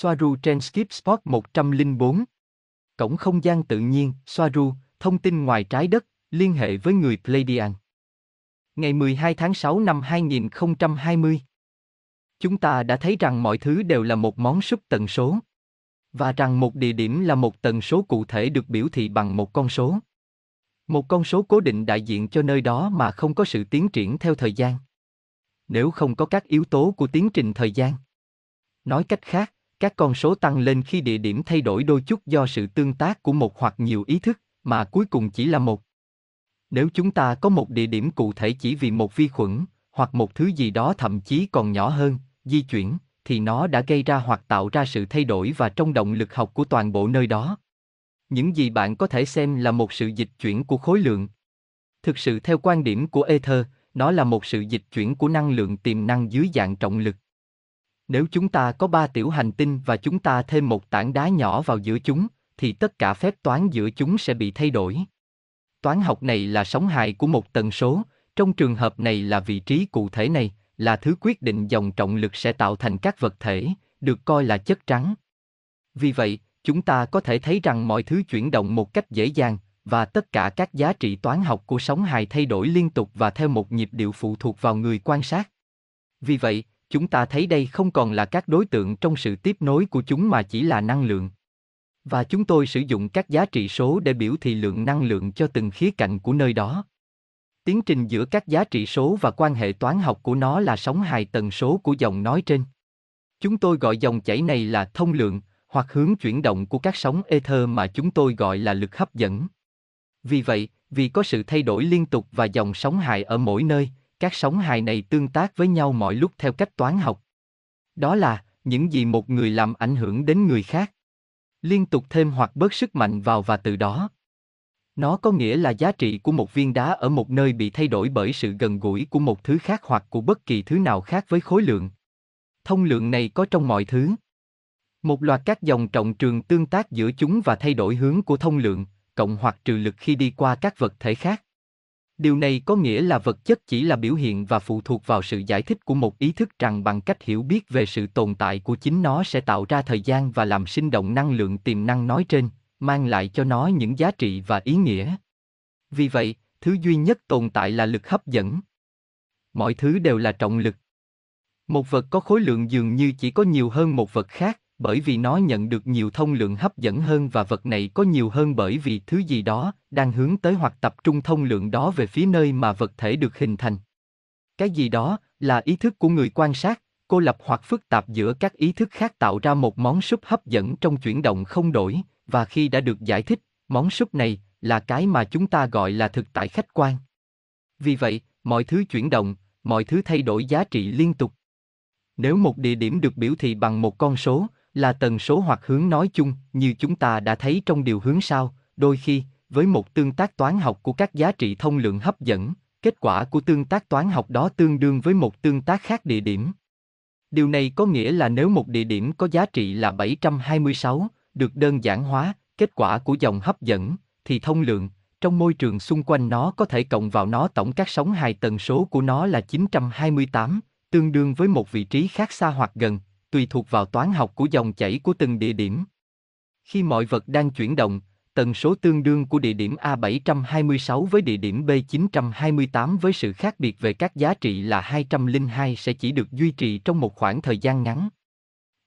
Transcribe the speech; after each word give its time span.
Soaru 0.00 0.36
trên 0.36 0.60
Skip 0.60 0.92
Spot 0.92 1.20
104. 1.24 2.24
Cổng 2.96 3.16
không 3.16 3.44
gian 3.44 3.62
tự 3.64 3.78
nhiên, 3.78 4.12
Soaru, 4.26 4.74
thông 5.00 5.18
tin 5.18 5.44
ngoài 5.44 5.64
trái 5.64 5.88
đất, 5.88 6.06
liên 6.30 6.52
hệ 6.52 6.76
với 6.76 6.94
người 6.94 7.16
Pleiadian. 7.24 7.72
Ngày 8.76 8.92
12 8.92 9.34
tháng 9.34 9.54
6 9.54 9.80
năm 9.80 10.00
2020. 10.00 11.40
Chúng 12.40 12.58
ta 12.58 12.82
đã 12.82 12.96
thấy 12.96 13.16
rằng 13.20 13.42
mọi 13.42 13.58
thứ 13.58 13.82
đều 13.82 14.02
là 14.02 14.14
một 14.14 14.38
món 14.38 14.62
súp 14.62 14.80
tần 14.88 15.08
số. 15.08 15.38
Và 16.12 16.32
rằng 16.32 16.60
một 16.60 16.74
địa 16.74 16.92
điểm 16.92 17.20
là 17.20 17.34
một 17.34 17.62
tần 17.62 17.80
số 17.80 18.02
cụ 18.02 18.24
thể 18.24 18.48
được 18.48 18.68
biểu 18.68 18.88
thị 18.88 19.08
bằng 19.08 19.36
một 19.36 19.52
con 19.52 19.68
số. 19.68 19.98
Một 20.86 21.08
con 21.08 21.24
số 21.24 21.42
cố 21.42 21.60
định 21.60 21.86
đại 21.86 22.02
diện 22.02 22.28
cho 22.28 22.42
nơi 22.42 22.60
đó 22.60 22.88
mà 22.88 23.10
không 23.10 23.34
có 23.34 23.44
sự 23.44 23.64
tiến 23.64 23.88
triển 23.88 24.18
theo 24.18 24.34
thời 24.34 24.52
gian. 24.52 24.76
Nếu 25.68 25.90
không 25.90 26.14
có 26.14 26.26
các 26.26 26.44
yếu 26.44 26.64
tố 26.64 26.94
của 26.96 27.06
tiến 27.06 27.30
trình 27.30 27.52
thời 27.52 27.72
gian. 27.72 27.94
Nói 28.84 29.04
cách 29.04 29.22
khác, 29.22 29.52
các 29.80 29.96
con 29.96 30.14
số 30.14 30.34
tăng 30.34 30.58
lên 30.58 30.82
khi 30.82 31.00
địa 31.00 31.18
điểm 31.18 31.42
thay 31.42 31.60
đổi 31.60 31.84
đôi 31.84 32.00
chút 32.00 32.26
do 32.26 32.46
sự 32.46 32.66
tương 32.66 32.94
tác 32.94 33.22
của 33.22 33.32
một 33.32 33.58
hoặc 33.58 33.74
nhiều 33.78 34.04
ý 34.06 34.18
thức, 34.18 34.40
mà 34.64 34.84
cuối 34.84 35.06
cùng 35.06 35.30
chỉ 35.30 35.44
là 35.44 35.58
một. 35.58 35.82
Nếu 36.70 36.88
chúng 36.94 37.10
ta 37.10 37.34
có 37.34 37.48
một 37.48 37.70
địa 37.70 37.86
điểm 37.86 38.10
cụ 38.10 38.32
thể 38.32 38.50
chỉ 38.50 38.74
vì 38.74 38.90
một 38.90 39.16
vi 39.16 39.28
khuẩn, 39.28 39.64
hoặc 39.90 40.14
một 40.14 40.34
thứ 40.34 40.46
gì 40.46 40.70
đó 40.70 40.92
thậm 40.92 41.20
chí 41.20 41.46
còn 41.46 41.72
nhỏ 41.72 41.88
hơn, 41.88 42.18
di 42.44 42.60
chuyển, 42.60 42.98
thì 43.24 43.40
nó 43.40 43.66
đã 43.66 43.80
gây 43.80 44.02
ra 44.02 44.18
hoặc 44.18 44.42
tạo 44.48 44.68
ra 44.68 44.84
sự 44.84 45.06
thay 45.06 45.24
đổi 45.24 45.52
và 45.56 45.68
trong 45.68 45.94
động 45.94 46.12
lực 46.12 46.34
học 46.34 46.54
của 46.54 46.64
toàn 46.64 46.92
bộ 46.92 47.08
nơi 47.08 47.26
đó. 47.26 47.58
Những 48.28 48.56
gì 48.56 48.70
bạn 48.70 48.96
có 48.96 49.06
thể 49.06 49.24
xem 49.24 49.56
là 49.56 49.70
một 49.70 49.92
sự 49.92 50.06
dịch 50.06 50.30
chuyển 50.38 50.64
của 50.64 50.76
khối 50.76 51.00
lượng. 51.00 51.28
Thực 52.02 52.18
sự 52.18 52.40
theo 52.40 52.58
quan 52.58 52.84
điểm 52.84 53.08
của 53.08 53.22
Ether, 53.22 53.66
nó 53.94 54.10
là 54.10 54.24
một 54.24 54.44
sự 54.44 54.60
dịch 54.60 54.82
chuyển 54.92 55.14
của 55.14 55.28
năng 55.28 55.50
lượng 55.50 55.76
tiềm 55.76 56.06
năng 56.06 56.32
dưới 56.32 56.50
dạng 56.54 56.76
trọng 56.76 56.98
lực. 56.98 57.16
Nếu 58.08 58.26
chúng 58.30 58.48
ta 58.48 58.72
có 58.72 58.86
ba 58.86 59.06
tiểu 59.06 59.30
hành 59.30 59.52
tinh 59.52 59.80
và 59.84 59.96
chúng 59.96 60.18
ta 60.18 60.42
thêm 60.42 60.68
một 60.68 60.90
tảng 60.90 61.12
đá 61.12 61.28
nhỏ 61.28 61.62
vào 61.62 61.78
giữa 61.78 61.98
chúng, 61.98 62.26
thì 62.56 62.72
tất 62.72 62.98
cả 62.98 63.14
phép 63.14 63.34
toán 63.42 63.70
giữa 63.70 63.90
chúng 63.90 64.18
sẽ 64.18 64.34
bị 64.34 64.50
thay 64.50 64.70
đổi. 64.70 64.98
Toán 65.82 66.00
học 66.00 66.22
này 66.22 66.46
là 66.46 66.64
sóng 66.64 66.88
hài 66.88 67.12
của 67.12 67.26
một 67.26 67.52
tần 67.52 67.70
số, 67.70 68.02
trong 68.36 68.52
trường 68.52 68.74
hợp 68.74 69.00
này 69.00 69.22
là 69.22 69.40
vị 69.40 69.60
trí 69.60 69.86
cụ 69.86 70.08
thể 70.08 70.28
này, 70.28 70.54
là 70.76 70.96
thứ 70.96 71.14
quyết 71.20 71.42
định 71.42 71.68
dòng 71.68 71.92
trọng 71.92 72.16
lực 72.16 72.36
sẽ 72.36 72.52
tạo 72.52 72.76
thành 72.76 72.98
các 72.98 73.20
vật 73.20 73.40
thể, 73.40 73.68
được 74.00 74.24
coi 74.24 74.44
là 74.44 74.58
chất 74.58 74.86
trắng. 74.86 75.14
Vì 75.94 76.12
vậy, 76.12 76.38
chúng 76.64 76.82
ta 76.82 77.04
có 77.04 77.20
thể 77.20 77.38
thấy 77.38 77.60
rằng 77.62 77.88
mọi 77.88 78.02
thứ 78.02 78.22
chuyển 78.28 78.50
động 78.50 78.74
một 78.74 78.94
cách 78.94 79.10
dễ 79.10 79.24
dàng, 79.24 79.58
và 79.84 80.04
tất 80.04 80.32
cả 80.32 80.50
các 80.50 80.74
giá 80.74 80.92
trị 80.92 81.16
toán 81.16 81.42
học 81.42 81.62
của 81.66 81.78
sóng 81.78 82.04
hài 82.04 82.26
thay 82.26 82.46
đổi 82.46 82.68
liên 82.68 82.90
tục 82.90 83.10
và 83.14 83.30
theo 83.30 83.48
một 83.48 83.72
nhịp 83.72 83.88
điệu 83.92 84.12
phụ 84.12 84.36
thuộc 84.36 84.60
vào 84.60 84.76
người 84.76 85.00
quan 85.04 85.22
sát. 85.22 85.50
Vì 86.20 86.36
vậy, 86.36 86.64
chúng 86.90 87.08
ta 87.08 87.24
thấy 87.24 87.46
đây 87.46 87.66
không 87.66 87.90
còn 87.90 88.12
là 88.12 88.24
các 88.24 88.48
đối 88.48 88.66
tượng 88.66 88.96
trong 88.96 89.16
sự 89.16 89.36
tiếp 89.36 89.56
nối 89.60 89.86
của 89.86 90.02
chúng 90.02 90.30
mà 90.30 90.42
chỉ 90.42 90.62
là 90.62 90.80
năng 90.80 91.04
lượng. 91.04 91.30
Và 92.04 92.24
chúng 92.24 92.44
tôi 92.44 92.66
sử 92.66 92.80
dụng 92.80 93.08
các 93.08 93.28
giá 93.28 93.46
trị 93.46 93.68
số 93.68 94.00
để 94.00 94.12
biểu 94.12 94.36
thị 94.40 94.54
lượng 94.54 94.84
năng 94.84 95.02
lượng 95.02 95.32
cho 95.32 95.46
từng 95.46 95.70
khía 95.70 95.90
cạnh 95.90 96.18
của 96.18 96.32
nơi 96.32 96.52
đó. 96.52 96.84
Tiến 97.64 97.82
trình 97.82 98.06
giữa 98.06 98.24
các 98.24 98.46
giá 98.46 98.64
trị 98.64 98.86
số 98.86 99.18
và 99.20 99.30
quan 99.30 99.54
hệ 99.54 99.72
toán 99.72 99.98
học 99.98 100.18
của 100.22 100.34
nó 100.34 100.60
là 100.60 100.76
sóng 100.76 101.02
hài 101.02 101.24
tần 101.24 101.50
số 101.50 101.76
của 101.76 101.94
dòng 101.98 102.22
nói 102.22 102.42
trên. 102.42 102.64
Chúng 103.40 103.58
tôi 103.58 103.76
gọi 103.76 103.98
dòng 103.98 104.20
chảy 104.20 104.42
này 104.42 104.64
là 104.64 104.90
thông 104.94 105.12
lượng, 105.12 105.40
hoặc 105.68 105.92
hướng 105.92 106.16
chuyển 106.16 106.42
động 106.42 106.66
của 106.66 106.78
các 106.78 106.96
sóng 106.96 107.22
ether 107.28 107.68
mà 107.68 107.86
chúng 107.86 108.10
tôi 108.10 108.34
gọi 108.34 108.58
là 108.58 108.74
lực 108.74 108.96
hấp 108.96 109.14
dẫn. 109.14 109.46
Vì 110.22 110.42
vậy, 110.42 110.68
vì 110.90 111.08
có 111.08 111.22
sự 111.22 111.42
thay 111.42 111.62
đổi 111.62 111.84
liên 111.84 112.06
tục 112.06 112.26
và 112.32 112.44
dòng 112.44 112.74
sóng 112.74 112.98
hài 112.98 113.22
ở 113.22 113.38
mỗi 113.38 113.62
nơi, 113.62 113.90
các 114.20 114.34
sóng 114.34 114.58
hài 114.58 114.82
này 114.82 115.02
tương 115.02 115.28
tác 115.28 115.56
với 115.56 115.68
nhau 115.68 115.92
mọi 115.92 116.14
lúc 116.14 116.32
theo 116.38 116.52
cách 116.52 116.76
toán 116.76 116.98
học. 116.98 117.24
Đó 117.96 118.14
là 118.14 118.44
những 118.64 118.92
gì 118.92 119.04
một 119.04 119.30
người 119.30 119.50
làm 119.50 119.74
ảnh 119.74 119.96
hưởng 119.96 120.26
đến 120.26 120.46
người 120.46 120.62
khác. 120.62 120.92
Liên 121.62 121.86
tục 121.86 122.04
thêm 122.10 122.30
hoặc 122.30 122.56
bớt 122.56 122.72
sức 122.72 122.96
mạnh 122.96 123.20
vào 123.20 123.42
và 123.42 123.56
từ 123.56 123.76
đó. 123.76 124.10
Nó 124.96 125.16
có 125.16 125.32
nghĩa 125.32 125.56
là 125.56 125.70
giá 125.70 125.92
trị 125.92 126.18
của 126.18 126.32
một 126.32 126.54
viên 126.54 126.74
đá 126.74 126.84
ở 126.84 127.08
một 127.08 127.30
nơi 127.30 127.52
bị 127.52 127.70
thay 127.70 127.88
đổi 127.88 128.08
bởi 128.08 128.32
sự 128.32 128.52
gần 128.58 128.78
gũi 128.78 129.06
của 129.10 129.18
một 129.18 129.44
thứ 129.44 129.58
khác 129.58 129.80
hoặc 129.84 130.04
của 130.10 130.20
bất 130.20 130.46
kỳ 130.46 130.62
thứ 130.62 130.78
nào 130.78 131.00
khác 131.00 131.24
với 131.28 131.40
khối 131.40 131.62
lượng. 131.62 131.90
Thông 132.64 132.84
lượng 132.84 133.10
này 133.10 133.30
có 133.34 133.46
trong 133.50 133.68
mọi 133.68 133.84
thứ. 133.84 134.10
Một 135.02 135.22
loạt 135.22 135.42
các 135.44 135.62
dòng 135.62 135.88
trọng 135.88 136.14
trường 136.14 136.42
tương 136.42 136.66
tác 136.66 136.90
giữa 136.90 137.12
chúng 137.12 137.40
và 137.44 137.56
thay 137.56 137.74
đổi 137.74 137.96
hướng 137.96 138.22
của 138.22 138.36
thông 138.36 138.58
lượng, 138.58 138.86
cộng 139.14 139.36
hoặc 139.36 139.58
trừ 139.64 139.76
lực 139.76 139.94
khi 139.98 140.14
đi 140.14 140.30
qua 140.36 140.54
các 140.54 140.78
vật 140.78 140.94
thể 141.00 141.14
khác. 141.14 141.42
Điều 142.18 142.36
này 142.36 142.62
có 142.64 142.76
nghĩa 142.76 143.02
là 143.02 143.18
vật 143.18 143.44
chất 143.44 143.66
chỉ 143.66 143.82
là 143.82 143.96
biểu 143.96 144.14
hiện 144.14 144.46
và 144.46 144.58
phụ 144.58 144.80
thuộc 144.80 145.06
vào 145.06 145.22
sự 145.22 145.42
giải 145.46 145.62
thích 145.62 145.84
của 145.84 145.94
một 145.94 146.18
ý 146.18 146.32
thức 146.32 146.58
rằng 146.58 146.84
bằng 146.84 147.00
cách 147.00 147.22
hiểu 147.22 147.42
biết 147.42 147.68
về 147.68 147.86
sự 147.86 148.06
tồn 148.06 148.34
tại 148.34 148.58
của 148.58 148.76
chính 148.76 149.02
nó 149.02 149.22
sẽ 149.24 149.40
tạo 149.40 149.64
ra 149.68 149.82
thời 149.82 150.00
gian 150.00 150.30
và 150.30 150.44
làm 150.44 150.66
sinh 150.66 150.90
động 150.90 151.14
năng 151.14 151.30
lượng 151.30 151.58
tiềm 151.58 151.86
năng 151.86 152.06
nói 152.06 152.24
trên, 152.28 152.48
mang 152.80 153.06
lại 153.06 153.28
cho 153.28 153.44
nó 153.44 153.66
những 153.66 153.98
giá 153.98 154.10
trị 154.10 154.42
và 154.46 154.60
ý 154.64 154.74
nghĩa. 154.74 155.16
Vì 155.90 156.08
vậy, 156.08 156.34
thứ 156.60 156.76
duy 156.82 156.96
nhất 156.96 157.18
tồn 157.28 157.50
tại 157.50 157.70
là 157.70 157.86
lực 157.86 158.08
hấp 158.08 158.26
dẫn. 158.26 158.60
Mọi 159.52 159.74
thứ 159.74 159.98
đều 159.98 160.18
là 160.18 160.32
trọng 160.32 160.58
lực. 160.58 160.76
Một 161.68 161.90
vật 161.90 162.06
có 162.10 162.20
khối 162.20 162.40
lượng 162.40 162.70
dường 162.70 162.94
như 162.94 163.12
chỉ 163.18 163.30
có 163.30 163.42
nhiều 163.42 163.70
hơn 163.70 163.96
một 163.96 164.12
vật 164.12 164.28
khác, 164.28 164.60
bởi 164.78 165.00
vì 165.00 165.16
nó 165.16 165.36
nhận 165.36 165.68
được 165.68 165.86
nhiều 165.86 166.10
thông 166.10 166.32
lượng 166.32 166.56
hấp 166.56 166.78
dẫn 166.78 167.00
hơn 167.00 167.28
và 167.28 167.42
vật 167.42 167.66
này 167.66 167.90
có 167.94 168.02
nhiều 168.02 168.28
hơn 168.28 168.56
bởi 168.56 168.78
vì 168.78 169.00
thứ 169.06 169.18
gì 169.18 169.42
đó 169.42 169.72
đang 169.90 170.12
hướng 170.12 170.36
tới 170.36 170.54
hoặc 170.54 170.74
tập 170.80 170.94
trung 171.04 171.22
thông 171.22 171.44
lượng 171.44 171.70
đó 171.70 171.90
về 171.90 172.06
phía 172.06 172.26
nơi 172.26 172.52
mà 172.52 172.72
vật 172.72 172.92
thể 172.96 173.16
được 173.16 173.38
hình 173.38 173.56
thành. 173.56 173.76
Cái 174.58 174.70
gì 174.70 174.88
đó 174.88 175.18
là 175.40 175.60
ý 175.64 175.76
thức 175.76 175.98
của 175.98 176.08
người 176.08 176.30
quan 176.34 176.54
sát, 176.54 176.82
cô 177.08 177.18
lập 177.18 177.36
hoặc 177.44 177.62
phức 177.64 177.88
tạp 177.88 178.08
giữa 178.08 178.32
các 178.32 178.52
ý 178.52 178.72
thức 178.72 178.88
khác 178.90 179.18
tạo 179.18 179.38
ra 179.38 179.54
một 179.54 179.78
món 179.78 180.00
súp 180.00 180.20
hấp 180.24 180.46
dẫn 180.46 180.76
trong 180.76 180.96
chuyển 180.96 181.22
động 181.22 181.44
không 181.44 181.72
đổi, 181.72 182.00
và 182.26 182.44
khi 182.44 182.68
đã 182.68 182.80
được 182.80 183.00
giải 183.00 183.22
thích, 183.22 183.40
món 183.68 183.90
súp 183.90 184.14
này 184.14 184.40
là 184.60 184.80
cái 184.80 185.06
mà 185.06 185.24
chúng 185.24 185.46
ta 185.46 185.66
gọi 185.66 185.92
là 185.92 186.08
thực 186.08 186.32
tại 186.32 186.48
khách 186.48 186.74
quan. 186.74 186.96
Vì 187.78 187.96
vậy, 187.96 188.20
mọi 188.44 188.64
thứ 188.64 188.84
chuyển 188.90 189.10
động, 189.10 189.34
mọi 189.62 189.84
thứ 189.84 190.02
thay 190.04 190.22
đổi 190.22 190.44
giá 190.44 190.64
trị 190.64 190.92
liên 190.92 191.14
tục. 191.14 191.32
Nếu 192.16 192.36
một 192.36 192.58
địa 192.58 192.74
điểm 192.74 193.00
được 193.00 193.16
biểu 193.16 193.34
thị 193.38 193.54
bằng 193.54 193.80
một 193.80 193.98
con 193.98 194.16
số, 194.16 194.46
là 194.74 194.92
tần 194.92 195.18
số 195.18 195.40
hoặc 195.40 195.60
hướng 195.66 195.88
nói 195.88 196.10
chung, 196.12 196.34
như 196.52 196.74
chúng 196.78 196.96
ta 196.96 197.20
đã 197.20 197.34
thấy 197.34 197.62
trong 197.66 197.84
điều 197.84 198.00
hướng 198.00 198.20
sau, 198.20 198.54
đôi 198.76 198.96
khi, 198.96 199.22
với 199.50 199.66
một 199.66 199.94
tương 199.94 200.12
tác 200.12 200.36
toán 200.36 200.58
học 200.58 200.78
của 200.82 200.92
các 200.92 201.14
giá 201.14 201.32
trị 201.32 201.54
thông 201.54 201.78
lượng 201.78 201.98
hấp 201.98 202.20
dẫn, 202.20 202.52
kết 202.82 203.00
quả 203.00 203.24
của 203.24 203.40
tương 203.40 203.64
tác 203.64 203.88
toán 203.88 204.08
học 204.08 204.30
đó 204.30 204.48
tương 204.48 204.80
đương 204.80 205.00
với 205.00 205.14
một 205.14 205.42
tương 205.42 205.62
tác 205.62 205.82
khác 205.82 206.04
địa 206.04 206.20
điểm. 206.20 206.52
Điều 207.30 207.48
này 207.48 207.72
có 207.74 207.86
nghĩa 207.86 208.12
là 208.12 208.28
nếu 208.28 208.48
một 208.48 208.68
địa 208.68 208.84
điểm 208.84 209.12
có 209.12 209.28
giá 209.30 209.46
trị 209.46 209.74
là 209.74 209.92
726, 209.92 211.08
được 211.34 211.56
đơn 211.56 211.84
giản 211.84 212.04
hóa, 212.04 212.32
kết 212.58 212.74
quả 212.74 212.98
của 212.98 213.16
dòng 213.20 213.40
hấp 213.40 213.62
dẫn, 213.62 213.96
thì 214.24 214.38
thông 214.38 214.60
lượng, 214.60 214.88
trong 215.20 215.38
môi 215.38 215.54
trường 215.54 215.80
xung 215.80 216.02
quanh 216.02 216.28
nó 216.28 216.50
có 216.50 216.64
thể 216.64 216.84
cộng 216.84 217.10
vào 217.10 217.26
nó 217.26 217.48
tổng 217.48 217.72
các 217.72 217.88
sóng 217.88 218.12
hài 218.12 218.34
tần 218.34 218.58
số 218.58 218.84
của 218.84 219.00
nó 219.00 219.26
là 219.26 219.40
928, 219.40 220.60
tương 220.90 221.12
đương 221.12 221.34
với 221.34 221.48
một 221.48 221.72
vị 221.72 221.84
trí 221.84 222.08
khác 222.08 222.32
xa 222.32 222.48
hoặc 222.48 222.70
gần, 222.74 222.98
tùy 223.30 223.46
thuộc 223.50 223.70
vào 223.70 223.84
toán 223.84 224.12
học 224.12 224.34
của 224.34 224.46
dòng 224.50 224.72
chảy 224.72 225.00
của 225.02 225.14
từng 225.18 225.38
địa 225.38 225.52
điểm. 225.52 225.84
Khi 226.64 226.82
mọi 226.82 227.04
vật 227.04 227.28
đang 227.28 227.50
chuyển 227.50 227.76
động, 227.76 228.00
tần 228.34 228.54
số 228.54 228.74
tương 228.74 229.02
đương 229.02 229.26
của 229.26 229.38
địa 229.38 229.52
điểm 229.52 229.76
A726 229.80 231.04
với 231.04 231.22
địa 231.22 231.36
điểm 231.36 231.66
B928 231.66 232.98
với 232.98 233.12
sự 233.12 233.32
khác 233.32 233.60
biệt 233.60 233.80
về 233.80 233.92
các 233.92 234.16
giá 234.16 234.34
trị 234.34 234.62
là 234.62 234.80
202 234.80 235.76
sẽ 235.76 235.92
chỉ 235.92 236.12
được 236.12 236.32
duy 236.32 236.50
trì 236.50 236.78
trong 236.78 237.00
một 237.00 237.14
khoảng 237.14 237.42
thời 237.42 237.58
gian 237.58 237.82
ngắn. 237.82 238.08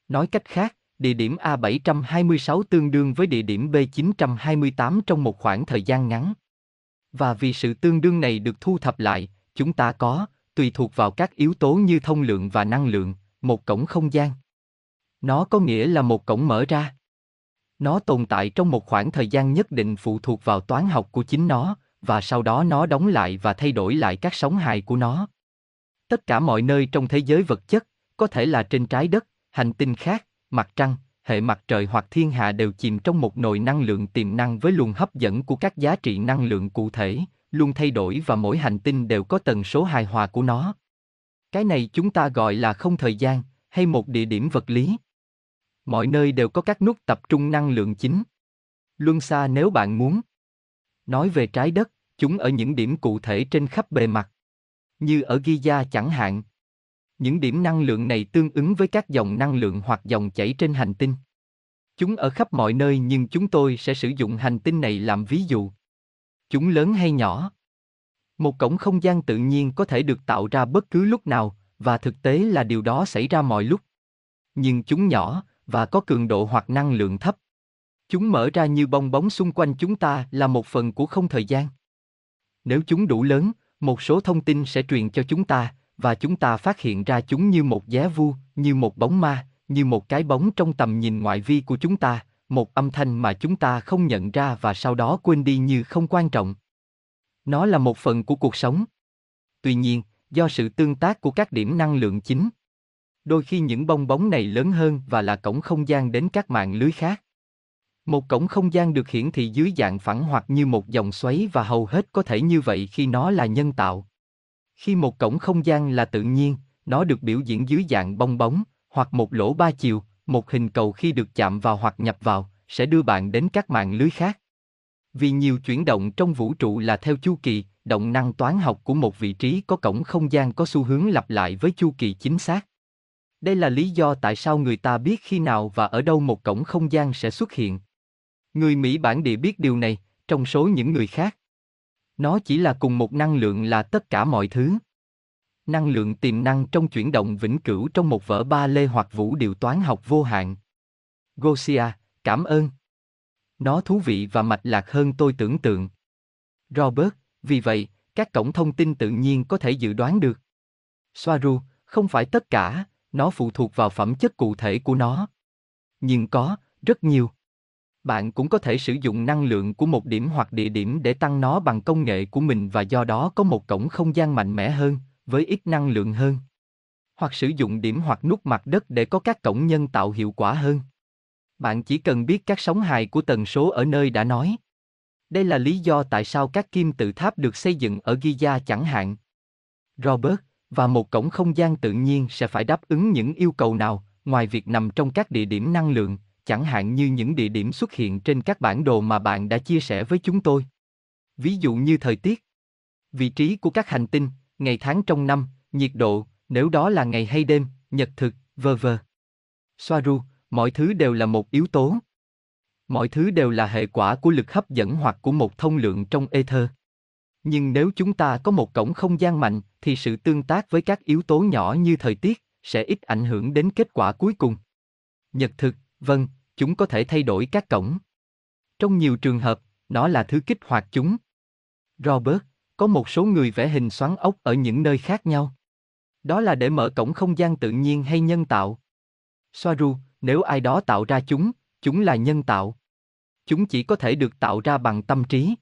Nói 0.07 0.27
cách 0.27 0.45
khác, 0.45 0.75
địa 0.99 1.13
điểm 1.13 1.35
A726 1.35 2.63
tương 2.63 2.91
đương 2.91 3.13
với 3.13 3.27
địa 3.27 3.41
điểm 3.41 3.71
B928 3.71 5.01
trong 5.01 5.23
một 5.23 5.39
khoảng 5.39 5.65
thời 5.65 5.83
gian 5.83 6.07
ngắn. 6.07 6.33
Và 7.11 7.33
vì 7.33 7.53
sự 7.53 7.73
tương 7.73 8.01
đương 8.01 8.19
này 8.19 8.39
được 8.39 8.61
thu 8.61 8.77
thập 8.77 8.99
lại, 8.99 9.29
chúng 9.55 9.73
ta 9.73 9.91
có, 9.91 10.25
tùy 10.55 10.71
thuộc 10.73 10.95
vào 10.95 11.11
các 11.11 11.35
yếu 11.35 11.53
tố 11.53 11.75
như 11.75 11.99
thông 11.99 12.21
lượng 12.21 12.49
và 12.49 12.63
năng 12.63 12.87
lượng, 12.87 13.13
một 13.41 13.65
cổng 13.65 13.85
không 13.85 14.13
gian. 14.13 14.31
Nó 15.21 15.43
có 15.43 15.59
nghĩa 15.59 15.87
là 15.87 16.01
một 16.01 16.25
cổng 16.25 16.47
mở 16.47 16.65
ra. 16.67 16.95
Nó 17.79 17.99
tồn 17.99 18.25
tại 18.25 18.49
trong 18.49 18.71
một 18.71 18.85
khoảng 18.85 19.11
thời 19.11 19.27
gian 19.27 19.53
nhất 19.53 19.71
định 19.71 19.95
phụ 19.95 20.19
thuộc 20.19 20.45
vào 20.45 20.59
toán 20.59 20.87
học 20.87 21.07
của 21.11 21.23
chính 21.23 21.47
nó, 21.47 21.75
và 22.01 22.21
sau 22.21 22.41
đó 22.41 22.63
nó 22.63 22.85
đóng 22.85 23.07
lại 23.07 23.37
và 23.37 23.53
thay 23.53 23.71
đổi 23.71 23.95
lại 23.95 24.17
các 24.17 24.33
sóng 24.33 24.57
hài 24.57 24.81
của 24.81 24.95
nó. 24.95 25.27
Tất 26.07 26.27
cả 26.27 26.39
mọi 26.39 26.61
nơi 26.61 26.85
trong 26.85 27.07
thế 27.07 27.17
giới 27.17 27.43
vật 27.43 27.67
chất, 27.67 27.87
có 28.17 28.27
thể 28.27 28.45
là 28.45 28.63
trên 28.63 28.85
trái 28.85 29.07
đất, 29.07 29.27
hành 29.49 29.73
tinh 29.73 29.95
khác, 29.95 30.25
mặt 30.49 30.69
trăng, 30.75 30.95
hệ 31.23 31.41
mặt 31.41 31.63
trời 31.67 31.85
hoặc 31.85 32.05
thiên 32.11 32.31
hạ 32.31 32.51
đều 32.51 32.71
chìm 32.71 32.99
trong 32.99 33.21
một 33.21 33.37
nồi 33.37 33.59
năng 33.59 33.81
lượng 33.81 34.07
tiềm 34.07 34.37
năng 34.37 34.59
với 34.59 34.71
luồng 34.71 34.93
hấp 34.93 35.15
dẫn 35.15 35.43
của 35.43 35.55
các 35.55 35.77
giá 35.77 35.95
trị 35.95 36.19
năng 36.19 36.43
lượng 36.43 36.69
cụ 36.69 36.89
thể, 36.89 37.19
luôn 37.51 37.73
thay 37.73 37.91
đổi 37.91 38.21
và 38.25 38.35
mỗi 38.35 38.57
hành 38.57 38.79
tinh 38.79 39.07
đều 39.07 39.23
có 39.23 39.39
tần 39.39 39.63
số 39.63 39.83
hài 39.83 40.05
hòa 40.05 40.27
của 40.27 40.43
nó. 40.43 40.73
Cái 41.51 41.63
này 41.63 41.89
chúng 41.93 42.11
ta 42.11 42.29
gọi 42.29 42.55
là 42.55 42.73
không 42.73 42.97
thời 42.97 43.15
gian, 43.15 43.43
hay 43.69 43.85
một 43.85 44.07
địa 44.07 44.25
điểm 44.25 44.49
vật 44.49 44.69
lý. 44.69 44.97
Mọi 45.85 46.07
nơi 46.07 46.31
đều 46.31 46.49
có 46.49 46.61
các 46.61 46.81
nút 46.81 46.97
tập 47.05 47.29
trung 47.29 47.51
năng 47.51 47.69
lượng 47.69 47.95
chính. 47.95 48.23
Luân 48.97 49.21
xa 49.21 49.47
nếu 49.47 49.69
bạn 49.69 49.97
muốn. 49.97 50.21
Nói 51.05 51.29
về 51.29 51.47
trái 51.47 51.71
đất, 51.71 51.91
chúng 52.17 52.37
ở 52.37 52.49
những 52.49 52.75
điểm 52.75 52.97
cụ 52.97 53.19
thể 53.19 53.45
trên 53.51 53.67
khắp 53.67 53.91
bề 53.91 54.07
mặt. 54.07 54.29
Như 54.99 55.21
ở 55.21 55.37
Giza 55.37 55.85
chẳng 55.91 56.09
hạn. 56.09 56.43
Những 57.17 57.39
điểm 57.39 57.63
năng 57.63 57.81
lượng 57.81 58.07
này 58.07 58.25
tương 58.25 58.49
ứng 58.49 58.75
với 58.75 58.87
các 58.87 59.09
dòng 59.09 59.37
năng 59.37 59.55
lượng 59.55 59.81
hoặc 59.85 60.01
dòng 60.03 60.31
chảy 60.31 60.55
trên 60.57 60.73
hành 60.73 60.93
tinh. 60.93 61.15
Chúng 61.97 62.15
ở 62.15 62.29
khắp 62.29 62.53
mọi 62.53 62.73
nơi 62.73 62.99
nhưng 62.99 63.27
chúng 63.27 63.47
tôi 63.47 63.77
sẽ 63.77 63.93
sử 63.93 64.11
dụng 64.17 64.37
hành 64.37 64.59
tinh 64.59 64.81
này 64.81 64.99
làm 64.99 65.25
ví 65.25 65.43
dụ. 65.43 65.71
Chúng 66.49 66.67
lớn 66.67 66.93
hay 66.93 67.11
nhỏ? 67.11 67.51
Một 68.41 68.57
cổng 68.57 68.77
không 68.77 69.03
gian 69.03 69.21
tự 69.21 69.37
nhiên 69.37 69.71
có 69.71 69.85
thể 69.85 70.03
được 70.03 70.19
tạo 70.25 70.47
ra 70.51 70.65
bất 70.65 70.91
cứ 70.91 71.05
lúc 71.05 71.27
nào, 71.27 71.55
và 71.79 71.97
thực 71.97 72.21
tế 72.21 72.37
là 72.37 72.63
điều 72.63 72.81
đó 72.81 73.05
xảy 73.05 73.27
ra 73.27 73.41
mọi 73.41 73.63
lúc. 73.63 73.81
Nhưng 74.55 74.83
chúng 74.83 75.07
nhỏ, 75.07 75.43
và 75.67 75.85
có 75.85 75.99
cường 75.99 76.27
độ 76.27 76.45
hoặc 76.45 76.69
năng 76.69 76.93
lượng 76.93 77.17
thấp. 77.17 77.37
Chúng 78.09 78.31
mở 78.31 78.49
ra 78.53 78.65
như 78.65 78.87
bong 78.87 79.11
bóng 79.11 79.29
xung 79.29 79.51
quanh 79.51 79.73
chúng 79.73 79.95
ta 79.95 80.27
là 80.31 80.47
một 80.47 80.65
phần 80.65 80.91
của 80.91 81.05
không 81.05 81.27
thời 81.27 81.45
gian. 81.45 81.67
Nếu 82.65 82.81
chúng 82.87 83.07
đủ 83.07 83.23
lớn, 83.23 83.51
một 83.79 84.01
số 84.01 84.19
thông 84.19 84.41
tin 84.41 84.65
sẽ 84.65 84.83
truyền 84.83 85.09
cho 85.09 85.23
chúng 85.23 85.43
ta, 85.43 85.73
và 85.97 86.15
chúng 86.15 86.35
ta 86.35 86.57
phát 86.57 86.79
hiện 86.79 87.03
ra 87.03 87.21
chúng 87.21 87.49
như 87.49 87.63
một 87.63 87.87
giá 87.87 88.07
vu, 88.07 88.35
như 88.55 88.75
một 88.75 88.97
bóng 88.97 89.21
ma, 89.21 89.47
như 89.67 89.85
một 89.85 90.09
cái 90.09 90.23
bóng 90.23 90.51
trong 90.51 90.73
tầm 90.73 90.99
nhìn 90.99 91.19
ngoại 91.19 91.41
vi 91.41 91.61
của 91.61 91.77
chúng 91.77 91.97
ta, 91.97 92.25
một 92.49 92.73
âm 92.73 92.91
thanh 92.91 93.17
mà 93.17 93.33
chúng 93.33 93.55
ta 93.55 93.79
không 93.79 94.07
nhận 94.07 94.31
ra 94.31 94.57
và 94.61 94.73
sau 94.73 94.95
đó 94.95 95.17
quên 95.23 95.43
đi 95.43 95.57
như 95.57 95.83
không 95.83 96.07
quan 96.07 96.29
trọng. 96.29 96.55
Nó 97.45 97.65
là 97.65 97.77
một 97.77 97.97
phần 97.97 98.23
của 98.23 98.35
cuộc 98.35 98.55
sống. 98.55 98.85
Tuy 99.61 99.73
nhiên, 99.73 100.01
do 100.29 100.47
sự 100.47 100.69
tương 100.69 100.95
tác 100.95 101.21
của 101.21 101.31
các 101.31 101.51
điểm 101.51 101.77
năng 101.77 101.95
lượng 101.95 102.21
chính, 102.21 102.49
đôi 103.25 103.43
khi 103.43 103.59
những 103.59 103.85
bong 103.85 104.07
bóng 104.07 104.29
này 104.29 104.43
lớn 104.43 104.71
hơn 104.71 105.01
và 105.07 105.21
là 105.21 105.35
cổng 105.35 105.61
không 105.61 105.87
gian 105.87 106.11
đến 106.11 106.29
các 106.29 106.49
mạng 106.49 106.73
lưới 106.73 106.91
khác. 106.91 107.23
Một 108.05 108.27
cổng 108.27 108.47
không 108.47 108.73
gian 108.73 108.93
được 108.93 109.09
hiển 109.09 109.31
thị 109.31 109.49
dưới 109.49 109.73
dạng 109.77 109.99
phẳng 109.99 110.23
hoặc 110.23 110.45
như 110.47 110.65
một 110.65 110.87
dòng 110.87 111.11
xoáy 111.11 111.49
và 111.53 111.63
hầu 111.63 111.85
hết 111.85 112.11
có 112.11 112.23
thể 112.23 112.41
như 112.41 112.61
vậy 112.61 112.87
khi 112.87 113.07
nó 113.07 113.31
là 113.31 113.45
nhân 113.45 113.73
tạo. 113.73 114.07
Khi 114.75 114.95
một 114.95 115.17
cổng 115.17 115.39
không 115.39 115.65
gian 115.65 115.89
là 115.89 116.05
tự 116.05 116.21
nhiên, 116.21 116.57
nó 116.85 117.03
được 117.03 117.23
biểu 117.23 117.39
diễn 117.39 117.69
dưới 117.69 117.85
dạng 117.89 118.17
bong 118.17 118.37
bóng, 118.37 118.63
hoặc 118.89 119.13
một 119.13 119.33
lỗ 119.33 119.53
ba 119.53 119.71
chiều, 119.71 120.03
một 120.25 120.51
hình 120.51 120.69
cầu 120.69 120.91
khi 120.91 121.11
được 121.11 121.35
chạm 121.35 121.59
vào 121.59 121.75
hoặc 121.75 121.99
nhập 121.99 122.17
vào, 122.21 122.49
sẽ 122.67 122.85
đưa 122.85 123.01
bạn 123.01 123.31
đến 123.31 123.49
các 123.49 123.69
mạng 123.69 123.93
lưới 123.93 124.09
khác. 124.09 124.39
Vì 125.13 125.31
nhiều 125.31 125.59
chuyển 125.59 125.85
động 125.85 126.11
trong 126.11 126.33
vũ 126.33 126.53
trụ 126.53 126.79
là 126.79 126.97
theo 126.97 127.15
chu 127.21 127.39
kỳ, 127.43 127.65
động 127.85 128.11
năng 128.11 128.33
toán 128.33 128.57
học 128.57 128.81
của 128.83 128.93
một 128.93 129.19
vị 129.19 129.33
trí 129.33 129.61
có 129.61 129.75
cổng 129.75 130.03
không 130.03 130.31
gian 130.31 130.53
có 130.53 130.65
xu 130.65 130.83
hướng 130.83 131.09
lặp 131.09 131.29
lại 131.29 131.55
với 131.55 131.71
chu 131.71 131.93
kỳ 131.97 132.13
chính 132.13 132.37
xác. 132.37 132.67
Đây 133.41 133.55
là 133.55 133.69
lý 133.69 133.89
do 133.89 134.15
tại 134.15 134.35
sao 134.35 134.57
người 134.57 134.77
ta 134.77 134.97
biết 134.97 135.21
khi 135.21 135.39
nào 135.39 135.71
và 135.75 135.85
ở 135.85 136.01
đâu 136.01 136.19
một 136.19 136.43
cổng 136.43 136.63
không 136.63 136.91
gian 136.91 137.13
sẽ 137.13 137.31
xuất 137.31 137.51
hiện. 137.51 137.79
Người 138.53 138.75
Mỹ 138.75 138.97
bản 138.97 139.23
địa 139.23 139.35
biết 139.35 139.59
điều 139.59 139.77
này, 139.77 139.97
trong 140.27 140.45
số 140.45 140.67
những 140.67 140.93
người 140.93 141.07
khác. 141.07 141.37
Nó 142.17 142.39
chỉ 142.39 142.57
là 142.57 142.73
cùng 142.73 142.97
một 142.97 143.13
năng 143.13 143.35
lượng 143.35 143.63
là 143.63 143.83
tất 143.83 144.09
cả 144.09 144.25
mọi 144.25 144.47
thứ. 144.47 144.77
Năng 145.65 145.89
lượng 145.89 146.15
tiềm 146.15 146.43
năng 146.43 146.67
trong 146.67 146.87
chuyển 146.87 147.11
động 147.11 147.37
vĩnh 147.37 147.57
cửu 147.59 147.87
trong 147.87 148.09
một 148.09 148.27
vở 148.27 148.43
ba 148.43 148.67
lê 148.67 148.85
hoặc 148.85 149.07
vũ 149.13 149.35
điệu 149.35 149.53
toán 149.53 149.81
học 149.81 150.01
vô 150.07 150.23
hạn. 150.23 150.55
Gosia, 151.35 151.83
cảm 152.23 152.43
ơn. 152.43 152.69
Nó 153.61 153.81
thú 153.81 153.99
vị 153.99 154.27
và 154.31 154.41
mạch 154.41 154.59
lạc 154.63 154.91
hơn 154.91 155.13
tôi 155.13 155.33
tưởng 155.33 155.57
tượng. 155.57 155.89
Robert, 156.69 157.13
vì 157.43 157.59
vậy, 157.59 157.87
các 158.15 158.33
cổng 158.33 158.53
thông 158.53 158.71
tin 158.71 158.95
tự 158.95 159.09
nhiên 159.09 159.43
có 159.43 159.57
thể 159.57 159.71
dự 159.71 159.93
đoán 159.93 160.19
được. 160.19 160.39
Soaru, 161.13 161.59
không 161.85 162.07
phải 162.07 162.25
tất 162.25 162.49
cả, 162.49 162.85
nó 163.11 163.29
phụ 163.29 163.51
thuộc 163.51 163.75
vào 163.75 163.89
phẩm 163.89 164.15
chất 164.15 164.37
cụ 164.37 164.55
thể 164.55 164.79
của 164.79 164.95
nó. 164.95 165.27
Nhưng 165.99 166.27
có, 166.27 166.55
rất 166.81 167.03
nhiều. 167.03 167.29
Bạn 168.03 168.31
cũng 168.31 168.49
có 168.49 168.57
thể 168.57 168.77
sử 168.77 168.93
dụng 169.01 169.25
năng 169.25 169.43
lượng 169.43 169.73
của 169.73 169.85
một 169.85 170.05
điểm 170.05 170.29
hoặc 170.29 170.53
địa 170.53 170.69
điểm 170.69 171.03
để 171.03 171.13
tăng 171.13 171.41
nó 171.41 171.59
bằng 171.59 171.81
công 171.81 172.03
nghệ 172.03 172.25
của 172.25 172.41
mình 172.41 172.69
và 172.69 172.81
do 172.81 173.03
đó 173.03 173.31
có 173.35 173.43
một 173.43 173.67
cổng 173.67 173.89
không 173.89 174.15
gian 174.15 174.35
mạnh 174.35 174.55
mẽ 174.55 174.69
hơn, 174.69 174.97
với 175.25 175.45
ít 175.45 175.67
năng 175.67 175.89
lượng 175.89 176.13
hơn. 176.13 176.37
Hoặc 177.15 177.33
sử 177.33 177.47
dụng 177.47 177.81
điểm 177.81 177.99
hoặc 177.99 178.25
nút 178.25 178.45
mặt 178.45 178.61
đất 178.65 178.89
để 178.89 179.05
có 179.05 179.19
các 179.19 179.41
cổng 179.41 179.67
nhân 179.67 179.87
tạo 179.87 180.11
hiệu 180.11 180.31
quả 180.31 180.53
hơn. 180.53 180.79
Bạn 181.61 181.83
chỉ 181.83 181.97
cần 181.97 182.25
biết 182.25 182.45
các 182.45 182.59
sóng 182.59 182.81
hài 182.81 183.05
của 183.05 183.21
tần 183.21 183.45
số 183.45 183.69
ở 183.69 183.85
nơi 183.85 184.09
đã 184.09 184.23
nói. 184.23 184.55
Đây 185.29 185.43
là 185.43 185.57
lý 185.57 185.79
do 185.79 186.03
tại 186.03 186.25
sao 186.25 186.47
các 186.47 186.71
kim 186.71 186.93
tự 186.93 187.11
tháp 187.11 187.37
được 187.37 187.55
xây 187.55 187.75
dựng 187.75 187.99
ở 188.03 188.15
Giza 188.15 188.59
chẳng 188.59 188.83
hạn. 188.83 189.15
Robert, 189.97 190.35
và 190.69 190.87
một 190.87 191.11
cổng 191.11 191.29
không 191.29 191.57
gian 191.57 191.75
tự 191.75 191.91
nhiên 191.91 192.27
sẽ 192.29 192.47
phải 192.47 192.63
đáp 192.63 192.81
ứng 192.87 193.11
những 193.11 193.33
yêu 193.33 193.51
cầu 193.51 193.75
nào, 193.75 194.05
ngoài 194.25 194.47
việc 194.47 194.67
nằm 194.67 194.89
trong 194.95 195.11
các 195.11 195.31
địa 195.31 195.45
điểm 195.45 195.73
năng 195.73 195.91
lượng, 195.91 196.17
chẳng 196.45 196.63
hạn 196.63 196.95
như 196.95 197.07
những 197.07 197.35
địa 197.35 197.49
điểm 197.49 197.71
xuất 197.71 197.93
hiện 197.93 198.19
trên 198.19 198.41
các 198.41 198.61
bản 198.61 198.83
đồ 198.83 199.01
mà 199.01 199.19
bạn 199.19 199.49
đã 199.49 199.57
chia 199.57 199.79
sẻ 199.79 200.03
với 200.03 200.19
chúng 200.19 200.41
tôi. 200.41 200.65
Ví 201.37 201.55
dụ 201.55 201.75
như 201.75 201.97
thời 201.97 202.15
tiết, 202.15 202.45
vị 203.11 203.29
trí 203.29 203.55
của 203.55 203.69
các 203.69 203.89
hành 203.89 204.07
tinh, 204.07 204.29
ngày 204.57 204.77
tháng 204.77 205.03
trong 205.03 205.27
năm, 205.27 205.47
nhiệt 205.71 205.91
độ, 205.93 206.27
nếu 206.49 206.69
đó 206.69 206.89
là 206.89 207.03
ngày 207.03 207.25
hay 207.25 207.43
đêm, 207.43 207.65
nhật 207.91 208.09
thực, 208.17 208.33
v.v. 208.55 208.87
Soaru, 209.77 210.21
mọi 210.51 210.71
thứ 210.71 210.93
đều 210.93 211.13
là 211.13 211.25
một 211.25 211.51
yếu 211.51 211.67
tố. 211.67 211.97
Mọi 212.87 213.07
thứ 213.07 213.31
đều 213.31 213.49
là 213.49 213.67
hệ 213.67 213.85
quả 213.85 214.15
của 214.15 214.29
lực 214.29 214.53
hấp 214.53 214.69
dẫn 214.69 214.95
hoặc 214.95 215.17
của 215.21 215.31
một 215.31 215.57
thông 215.57 215.77
lượng 215.77 216.05
trong 216.05 216.27
ether. 216.31 216.69
Nhưng 217.43 217.73
nếu 217.73 217.91
chúng 217.95 218.13
ta 218.13 218.37
có 218.37 218.51
một 218.51 218.73
cổng 218.73 218.93
không 218.93 219.19
gian 219.19 219.39
mạnh, 219.39 219.61
thì 219.81 219.95
sự 219.95 220.15
tương 220.15 220.43
tác 220.43 220.69
với 220.69 220.81
các 220.81 221.03
yếu 221.05 221.21
tố 221.21 221.39
nhỏ 221.39 221.73
như 221.73 221.95
thời 221.95 222.15
tiết 222.15 222.43
sẽ 222.63 222.83
ít 222.83 223.01
ảnh 223.01 223.25
hưởng 223.25 223.53
đến 223.53 223.71
kết 223.71 223.93
quả 223.93 224.11
cuối 224.11 224.33
cùng. 224.33 224.55
Nhật 225.33 225.51
thực, 225.57 225.75
vâng, 225.99 226.27
chúng 226.57 226.75
có 226.75 226.85
thể 226.85 227.03
thay 227.03 227.23
đổi 227.23 227.45
các 227.45 227.69
cổng. 227.69 227.97
Trong 228.79 228.97
nhiều 228.97 229.17
trường 229.17 229.39
hợp, 229.39 229.61
nó 229.89 230.07
là 230.07 230.23
thứ 230.23 230.39
kích 230.45 230.57
hoạt 230.65 230.87
chúng. 230.91 231.17
Robert, 231.97 232.41
có 232.77 232.87
một 232.87 233.09
số 233.09 233.23
người 233.23 233.51
vẽ 233.51 233.67
hình 233.67 233.89
xoắn 233.89 234.15
ốc 234.15 234.35
ở 234.43 234.53
những 234.53 234.83
nơi 234.83 234.97
khác 234.97 235.25
nhau. 235.25 235.55
Đó 236.23 236.41
là 236.41 236.55
để 236.55 236.69
mở 236.69 236.89
cổng 236.95 237.13
không 237.13 237.37
gian 237.37 237.55
tự 237.55 237.71
nhiên 237.71 238.03
hay 238.03 238.19
nhân 238.19 238.45
tạo. 238.45 238.79
Soaru, 239.53 239.97
nếu 240.21 240.41
ai 240.41 240.59
đó 240.59 240.81
tạo 240.81 241.03
ra 241.03 241.19
chúng, 241.19 241.51
chúng 241.81 242.01
là 242.01 242.15
nhân 242.15 242.43
tạo. 242.43 242.77
Chúng 243.45 243.65
chỉ 243.65 243.83
có 243.83 243.95
thể 243.95 244.15
được 244.15 244.39
tạo 244.39 244.59
ra 244.59 244.77
bằng 244.77 245.03
tâm 245.03 245.23
trí. 245.23 245.55